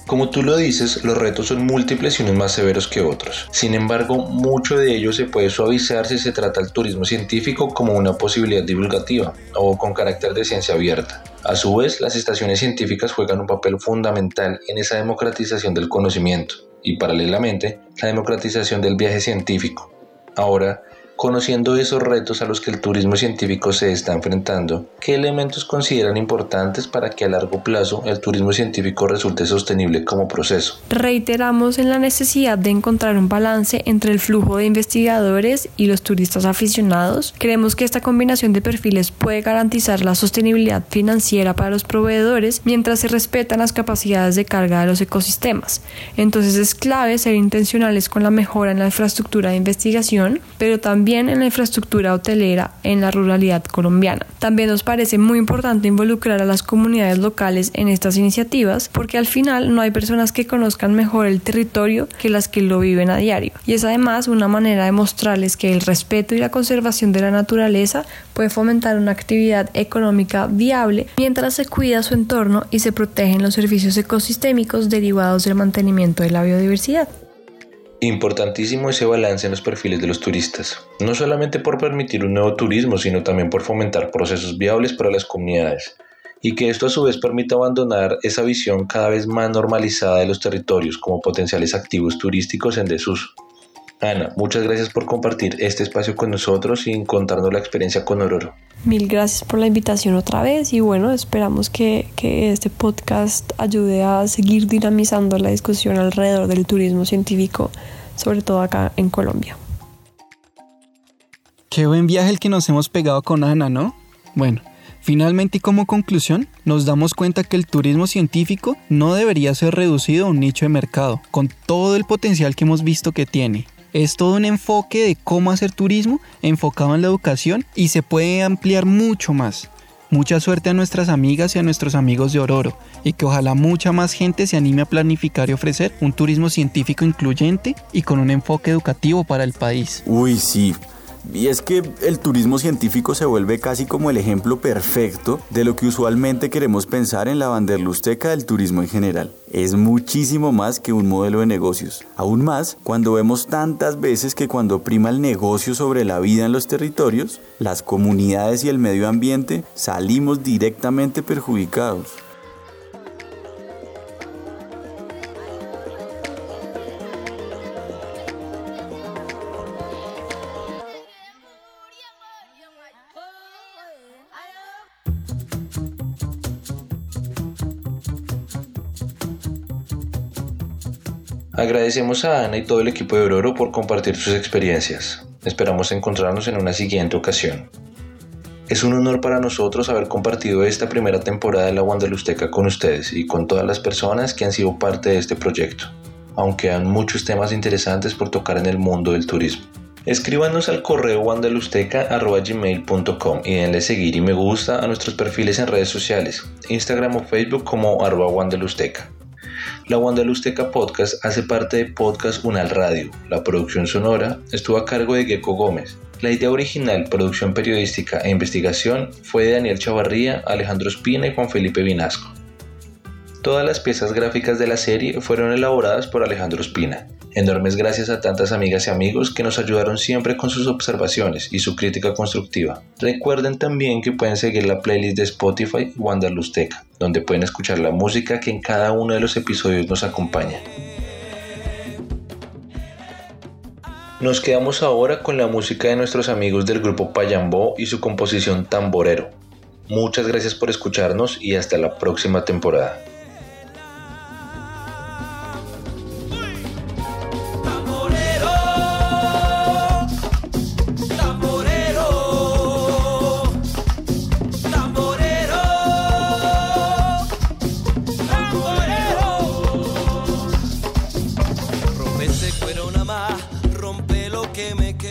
Como 0.05 0.29
tú 0.29 0.43
lo 0.43 0.55
dices, 0.55 1.03
los 1.03 1.17
retos 1.17 1.47
son 1.47 1.65
múltiples 1.65 2.19
y 2.19 2.23
unos 2.23 2.35
más 2.35 2.51
severos 2.51 2.87
que 2.87 3.01
otros. 3.01 3.47
Sin 3.51 3.73
embargo, 3.73 4.17
mucho 4.17 4.77
de 4.77 4.95
ello 4.95 5.11
se 5.11 5.25
puede 5.25 5.49
suavizar 5.49 6.05
si 6.05 6.19
se 6.19 6.31
trata 6.31 6.61
el 6.61 6.71
turismo 6.71 7.05
científico 7.05 7.69
como 7.69 7.93
una 7.93 8.13
posibilidad 8.13 8.61
divulgativa 8.61 9.33
o 9.55 9.75
con 9.79 9.95
carácter 9.95 10.35
de 10.35 10.45
ciencia 10.45 10.75
abierta. 10.75 11.23
A 11.43 11.55
su 11.55 11.75
vez, 11.75 12.01
las 12.01 12.15
estaciones 12.15 12.59
científicas 12.59 13.13
juegan 13.13 13.39
un 13.39 13.47
papel 13.47 13.79
fundamental 13.79 14.59
en 14.67 14.77
esa 14.77 14.97
democratización 14.97 15.73
del 15.73 15.89
conocimiento 15.89 16.53
y 16.83 16.97
paralelamente 16.97 17.79
la 17.99 18.07
democratización 18.07 18.81
del 18.81 18.97
viaje 18.97 19.19
científico. 19.19 19.91
Ahora, 20.35 20.83
Conociendo 21.15 21.77
esos 21.77 22.03
retos 22.03 22.41
a 22.41 22.45
los 22.45 22.59
que 22.59 22.71
el 22.71 22.81
turismo 22.81 23.15
científico 23.15 23.71
se 23.71 23.93
está 23.93 24.11
enfrentando, 24.11 24.87
¿qué 24.99 25.15
elementos 25.15 25.63
consideran 25.63 26.17
importantes 26.17 26.87
para 26.87 27.09
que 27.09 27.23
a 27.23 27.29
largo 27.29 27.63
plazo 27.63 28.03
el 28.05 28.19
turismo 28.19 28.51
científico 28.51 29.07
resulte 29.07 29.45
sostenible 29.45 30.03
como 30.03 30.27
proceso? 30.27 30.77
Reiteramos 30.89 31.79
en 31.79 31.89
la 31.89 31.99
necesidad 31.99 32.57
de 32.57 32.69
encontrar 32.69 33.17
un 33.17 33.29
balance 33.29 33.81
entre 33.85 34.11
el 34.11 34.19
flujo 34.19 34.57
de 34.57 34.65
investigadores 34.65 35.69
y 35.77 35.87
los 35.87 36.01
turistas 36.01 36.43
aficionados. 36.43 37.33
Creemos 37.37 37.77
que 37.77 37.85
esta 37.85 38.01
combinación 38.01 38.51
de 38.51 38.61
perfiles 38.61 39.11
puede 39.11 39.41
garantizar 39.41 40.03
la 40.03 40.15
sostenibilidad 40.15 40.83
financiera 40.89 41.55
para 41.55 41.69
los 41.69 41.85
proveedores 41.85 42.61
mientras 42.65 42.99
se 42.99 43.07
respetan 43.07 43.59
las 43.59 43.71
capacidades 43.71 44.35
de 44.35 44.43
carga 44.43 44.81
de 44.81 44.87
los 44.87 44.99
ecosistemas. 44.99 45.81
Entonces 46.17 46.55
es 46.55 46.75
clave 46.75 47.17
ser 47.17 47.35
intencionales 47.35 48.09
con 48.09 48.21
la 48.21 48.31
mejora 48.31 48.71
en 48.71 48.79
la 48.79 48.85
infraestructura 48.85 49.51
de 49.51 49.55
investigación, 49.55 50.41
pero 50.57 50.81
también 50.81 51.04
también 51.05 51.29
en 51.29 51.37
la 51.37 51.45
infraestructura 51.45 52.15
hotelera 52.15 52.71
en 52.81 52.99
la 52.99 53.11
ruralidad 53.11 53.63
colombiana. 53.63 54.25
También 54.39 54.69
nos 54.69 54.81
parece 54.81 55.19
muy 55.19 55.37
importante 55.37 55.87
involucrar 55.87 56.41
a 56.41 56.45
las 56.45 56.63
comunidades 56.63 57.19
locales 57.19 57.69
en 57.75 57.89
estas 57.89 58.17
iniciativas 58.17 58.89
porque 58.91 59.19
al 59.19 59.27
final 59.27 59.75
no 59.75 59.81
hay 59.81 59.91
personas 59.91 60.31
que 60.31 60.47
conozcan 60.47 60.95
mejor 60.95 61.27
el 61.27 61.41
territorio 61.41 62.09
que 62.19 62.29
las 62.29 62.47
que 62.47 62.63
lo 62.63 62.79
viven 62.79 63.11
a 63.11 63.17
diario. 63.17 63.51
Y 63.67 63.73
es 63.73 63.83
además 63.83 64.27
una 64.27 64.47
manera 64.47 64.85
de 64.85 64.93
mostrarles 64.93 65.57
que 65.57 65.73
el 65.73 65.81
respeto 65.81 66.33
y 66.33 66.39
la 66.39 66.49
conservación 66.49 67.11
de 67.11 67.21
la 67.21 67.29
naturaleza 67.29 68.03
puede 68.33 68.49
fomentar 68.49 68.97
una 68.97 69.11
actividad 69.11 69.69
económica 69.75 70.47
viable 70.47 71.05
mientras 71.19 71.53
se 71.53 71.67
cuida 71.67 72.01
su 72.01 72.15
entorno 72.15 72.63
y 72.71 72.79
se 72.79 72.91
protegen 72.91 73.43
los 73.43 73.53
servicios 73.53 73.95
ecosistémicos 73.95 74.89
derivados 74.89 75.43
del 75.43 75.53
mantenimiento 75.53 76.23
de 76.23 76.31
la 76.31 76.41
biodiversidad. 76.41 77.07
Importantísimo 78.01 78.89
ese 78.89 79.05
balance 79.05 79.47
en 79.47 79.51
los 79.51 79.61
perfiles 79.61 80.01
de 80.01 80.07
los 80.07 80.19
turistas, 80.19 80.85
no 80.99 81.15
solamente 81.15 81.59
por 81.59 81.77
permitir 81.77 82.25
un 82.25 82.33
nuevo 82.33 82.55
turismo, 82.55 82.97
sino 82.97 83.23
también 83.23 83.49
por 83.49 83.61
fomentar 83.61 84.11
procesos 84.11 84.57
viables 84.57 84.91
para 84.91 85.09
las 85.09 85.23
comunidades, 85.23 85.95
y 86.41 86.55
que 86.55 86.69
esto 86.69 86.87
a 86.87 86.89
su 86.89 87.03
vez 87.03 87.17
permita 87.17 87.55
abandonar 87.55 88.17
esa 88.21 88.41
visión 88.41 88.85
cada 88.85 89.09
vez 89.09 89.27
más 89.27 89.49
normalizada 89.49 90.19
de 90.19 90.27
los 90.27 90.41
territorios 90.41 90.97
como 90.97 91.21
potenciales 91.21 91.73
activos 91.73 92.17
turísticos 92.17 92.77
en 92.77 92.85
desuso. 92.85 93.29
Ana, 94.01 94.33
muchas 94.35 94.63
gracias 94.63 94.89
por 94.89 95.05
compartir 95.05 95.55
este 95.59 95.83
espacio 95.83 96.15
con 96.15 96.29
nosotros 96.29 96.85
y 96.85 97.03
contarnos 97.05 97.51
la 97.51 97.59
experiencia 97.59 98.03
con 98.03 98.21
Ororo. 98.21 98.53
Mil 98.83 99.07
gracias 99.07 99.45
por 99.45 99.59
la 99.59 99.67
invitación 99.67 100.15
otra 100.15 100.41
vez 100.41 100.73
y 100.73 100.81
bueno, 100.81 101.11
esperamos 101.11 101.69
que, 101.69 102.09
que, 102.15 102.51
este 102.51 102.69
podcast 102.69 103.53
ayude 103.57 104.03
a 104.03 104.27
seguir 104.27 104.67
dinamizando 104.67 105.39
la 105.39 105.49
discusión 105.49 105.97
alrededor 105.97 106.47
del 106.47 106.65
turismo 106.65 107.05
científico, 107.05 107.71
sobre 108.17 108.41
todo 108.41 108.61
acá 108.61 108.91
en 108.97 109.09
Colombia. 109.09 109.57
Qué 111.69 111.87
buen 111.87 112.05
viaje 112.05 112.29
el 112.29 112.39
que 112.39 112.49
nos 112.49 112.67
hemos 112.67 112.89
pegado 112.89 113.21
con 113.21 113.43
Ana, 113.45 113.69
¿no? 113.69 113.95
Bueno, 114.35 114.61
finalmente 114.99 115.57
y 115.57 115.61
como 115.61 115.85
conclusión, 115.85 116.49
nos 116.65 116.85
damos 116.85 117.13
cuenta 117.13 117.43
que 117.45 117.55
el 117.55 117.65
turismo 117.65 118.07
científico 118.07 118.75
no 118.89 119.13
debería 119.13 119.55
ser 119.55 119.73
reducido 119.73 120.25
a 120.25 120.29
un 120.29 120.41
nicho 120.41 120.65
de 120.65 120.69
mercado, 120.69 121.21
con 121.31 121.49
todo 121.65 121.95
el 121.95 122.03
potencial 122.03 122.55
que 122.55 122.65
hemos 122.65 122.83
visto 122.83 123.13
que 123.13 123.25
tiene 123.25 123.65
es 124.03 124.17
todo 124.17 124.35
un 124.35 124.43
enfoque 124.43 125.07
de 125.07 125.15
cómo 125.15 125.51
hacer 125.51 125.71
turismo 125.71 126.19
enfocado 126.41 126.95
en 126.95 127.01
la 127.01 127.07
educación 127.07 127.65
y 127.75 127.87
se 127.87 128.03
puede 128.03 128.43
ampliar 128.43 128.85
mucho 128.85 129.33
más. 129.33 129.69
Mucha 130.09 130.41
suerte 130.41 130.69
a 130.69 130.73
nuestras 130.73 131.07
amigas 131.07 131.55
y 131.55 131.59
a 131.59 131.63
nuestros 131.63 131.95
amigos 131.95 132.33
de 132.33 132.39
Ororo 132.39 132.77
y 133.05 133.13
que 133.13 133.23
ojalá 133.23 133.53
mucha 133.53 133.93
más 133.93 134.11
gente 134.11 134.47
se 134.47 134.57
anime 134.57 134.81
a 134.81 134.85
planificar 134.85 135.49
y 135.49 135.53
ofrecer 135.53 135.93
un 136.01 136.11
turismo 136.11 136.49
científico 136.49 137.05
incluyente 137.05 137.73
y 137.93 138.01
con 138.01 138.19
un 138.19 138.31
enfoque 138.31 138.71
educativo 138.71 139.23
para 139.23 139.45
el 139.45 139.53
país. 139.53 140.03
Uy, 140.05 140.37
sí. 140.39 140.75
Y 141.33 141.47
es 141.47 141.61
que 141.61 141.83
el 142.01 142.19
turismo 142.19 142.59
científico 142.59 143.15
se 143.15 143.25
vuelve 143.25 143.59
casi 143.59 143.85
como 143.85 144.09
el 144.09 144.17
ejemplo 144.17 144.61
perfecto 144.61 145.39
de 145.49 145.63
lo 145.63 145.75
que 145.75 145.87
usualmente 145.87 146.49
queremos 146.49 146.85
pensar 146.85 147.27
en 147.27 147.39
la 147.39 147.47
banderlusteca 147.47 148.29
del 148.29 148.45
turismo 148.45 148.81
en 148.81 148.89
general. 148.89 149.31
Es 149.51 149.73
muchísimo 149.73 150.51
más 150.51 150.79
que 150.79 150.93
un 150.93 151.07
modelo 151.07 151.39
de 151.39 151.45
negocios. 151.45 152.05
Aún 152.15 152.43
más 152.43 152.77
cuando 152.83 153.13
vemos 153.13 153.47
tantas 153.47 153.99
veces 153.99 154.35
que 154.35 154.47
cuando 154.47 154.83
prima 154.83 155.09
el 155.09 155.21
negocio 155.21 155.75
sobre 155.75 156.05
la 156.05 156.19
vida 156.19 156.45
en 156.45 156.51
los 156.51 156.67
territorios, 156.67 157.41
las 157.59 157.83
comunidades 157.83 158.63
y 158.63 158.69
el 158.69 158.79
medio 158.79 159.07
ambiente 159.07 159.63
salimos 159.75 160.43
directamente 160.43 161.23
perjudicados. 161.23 162.24
Agradecemos 181.65 182.23
a 182.25 182.45
Ana 182.45 182.57
y 182.57 182.63
todo 182.63 182.81
el 182.81 182.87
equipo 182.87 183.15
de 183.15 183.23
Auroro 183.23 183.55
por 183.55 183.71
compartir 183.71 184.15
sus 184.15 184.35
experiencias. 184.35 185.25
Esperamos 185.45 185.91
encontrarnos 185.91 186.47
en 186.47 186.57
una 186.57 186.73
siguiente 186.73 187.17
ocasión. 187.17 187.71
Es 188.69 188.83
un 188.83 188.93
honor 188.93 189.19
para 189.19 189.39
nosotros 189.39 189.89
haber 189.89 190.07
compartido 190.07 190.63
esta 190.63 190.87
primera 190.87 191.21
temporada 191.21 191.65
de 191.65 191.73
la 191.73 191.81
Wanderlusteca 191.81 192.51
con 192.51 192.67
ustedes 192.67 193.13
y 193.13 193.25
con 193.25 193.47
todas 193.47 193.65
las 193.65 193.79
personas 193.79 194.35
que 194.35 194.45
han 194.45 194.51
sido 194.51 194.77
parte 194.77 195.09
de 195.09 195.17
este 195.17 195.35
proyecto, 195.35 195.85
aunque 196.35 196.69
hay 196.69 196.83
muchos 196.83 197.25
temas 197.25 197.51
interesantes 197.51 198.13
por 198.13 198.29
tocar 198.29 198.59
en 198.59 198.67
el 198.67 198.77
mundo 198.77 199.13
del 199.13 199.25
turismo. 199.25 199.65
Escríbanos 200.05 200.69
al 200.69 200.83
correo 200.83 201.21
wanderlusteca.gmail.com 201.21 203.41
y 203.43 203.55
denle 203.55 203.81
seguir 203.81 204.15
y 204.15 204.21
me 204.21 204.33
gusta 204.33 204.83
a 204.83 204.85
nuestros 204.85 205.15
perfiles 205.15 205.57
en 205.57 205.65
redes 205.65 205.89
sociales, 205.89 206.45
Instagram 206.69 207.15
o 207.15 207.23
Facebook 207.23 207.63
como 207.63 208.05
arroba 208.05 208.27
wanderlusteca. 208.27 209.14
La 209.87 209.97
Wandalusteca 209.97 210.71
Podcast 210.71 211.23
hace 211.25 211.43
parte 211.43 211.77
de 211.77 211.85
Podcast 211.85 212.43
Unal 212.43 212.69
Radio. 212.69 213.11
La 213.29 213.43
producción 213.43 213.87
sonora 213.87 214.39
estuvo 214.51 214.77
a 214.77 214.85
cargo 214.85 215.15
de 215.15 215.25
Gecko 215.25 215.53
Gómez. 215.53 215.97
La 216.21 216.31
idea 216.31 216.51
original, 216.51 217.05
producción 217.09 217.53
periodística 217.53 218.19
e 218.19 218.29
investigación 218.29 219.11
fue 219.23 219.45
de 219.45 219.51
Daniel 219.51 219.79
Chavarría, 219.79 220.43
Alejandro 220.47 220.89
Espina 220.89 221.27
y 221.27 221.35
Juan 221.35 221.49
Felipe 221.49 221.83
Vinasco. 221.83 222.31
Todas 223.45 223.63
las 223.63 223.79
piezas 223.79 224.11
gráficas 224.11 224.57
de 224.57 224.65
la 224.65 224.75
serie 224.75 225.21
fueron 225.21 225.51
elaboradas 225.51 226.07
por 226.07 226.23
Alejandro 226.23 226.63
Espina. 226.63 227.07
Enormes 227.35 227.75
gracias 227.75 228.09
a 228.09 228.19
tantas 228.19 228.51
amigas 228.51 228.87
y 228.87 228.89
amigos 228.89 229.31
que 229.31 229.43
nos 229.43 229.59
ayudaron 229.59 229.99
siempre 229.99 230.35
con 230.35 230.49
sus 230.49 230.65
observaciones 230.65 231.53
y 231.53 231.59
su 231.59 231.75
crítica 231.75 232.15
constructiva. 232.15 232.81
Recuerden 232.97 233.59
también 233.59 234.01
que 234.01 234.13
pueden 234.13 234.35
seguir 234.35 234.65
la 234.65 234.79
playlist 234.79 235.17
de 235.17 235.23
Spotify 235.25 235.93
Wanderlusteca, 235.95 236.87
donde 236.97 237.21
pueden 237.21 237.43
escuchar 237.43 237.77
la 237.77 237.91
música 237.91 238.39
que 238.39 238.49
en 238.49 238.61
cada 238.61 238.91
uno 238.93 239.13
de 239.13 239.19
los 239.19 239.37
episodios 239.37 239.87
nos 239.87 240.01
acompaña. 240.01 240.57
Nos 244.21 244.41
quedamos 244.41 244.81
ahora 244.81 245.21
con 245.21 245.37
la 245.37 245.45
música 245.45 245.89
de 245.89 245.97
nuestros 245.97 246.29
amigos 246.29 246.65
del 246.65 246.79
grupo 246.79 247.13
Payambó 247.13 247.75
y 247.77 247.85
su 247.85 247.99
composición 247.99 248.65
Tamborero. 248.65 249.29
Muchas 249.87 250.27
gracias 250.27 250.55
por 250.55 250.71
escucharnos 250.71 251.37
y 251.39 251.53
hasta 251.53 251.77
la 251.77 251.99
próxima 251.99 252.43
temporada. 252.43 252.99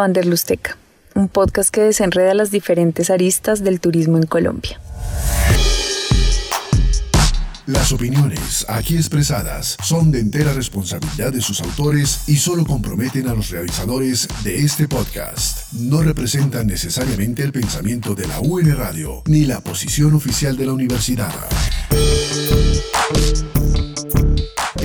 Vanderlusteca, 0.00 0.76
un 1.14 1.28
podcast 1.28 1.70
que 1.70 1.82
desenreda 1.82 2.34
las 2.34 2.50
diferentes 2.50 3.10
aristas 3.10 3.62
del 3.62 3.80
turismo 3.80 4.16
en 4.16 4.24
Colombia. 4.24 4.80
Las 7.66 7.92
opiniones 7.92 8.66
aquí 8.68 8.96
expresadas 8.96 9.76
son 9.84 10.10
de 10.10 10.18
entera 10.18 10.52
responsabilidad 10.52 11.32
de 11.32 11.40
sus 11.40 11.60
autores 11.60 12.22
y 12.26 12.36
solo 12.36 12.64
comprometen 12.64 13.28
a 13.28 13.34
los 13.34 13.50
realizadores 13.50 14.26
de 14.42 14.58
este 14.58 14.88
podcast. 14.88 15.72
No 15.74 16.02
representan 16.02 16.66
necesariamente 16.66 17.44
el 17.44 17.52
pensamiento 17.52 18.16
de 18.16 18.26
la 18.26 18.40
UN 18.40 18.74
Radio 18.74 19.22
ni 19.26 19.44
la 19.44 19.60
posición 19.60 20.14
oficial 20.14 20.56
de 20.56 20.66
la 20.66 20.72
universidad. 20.72 21.32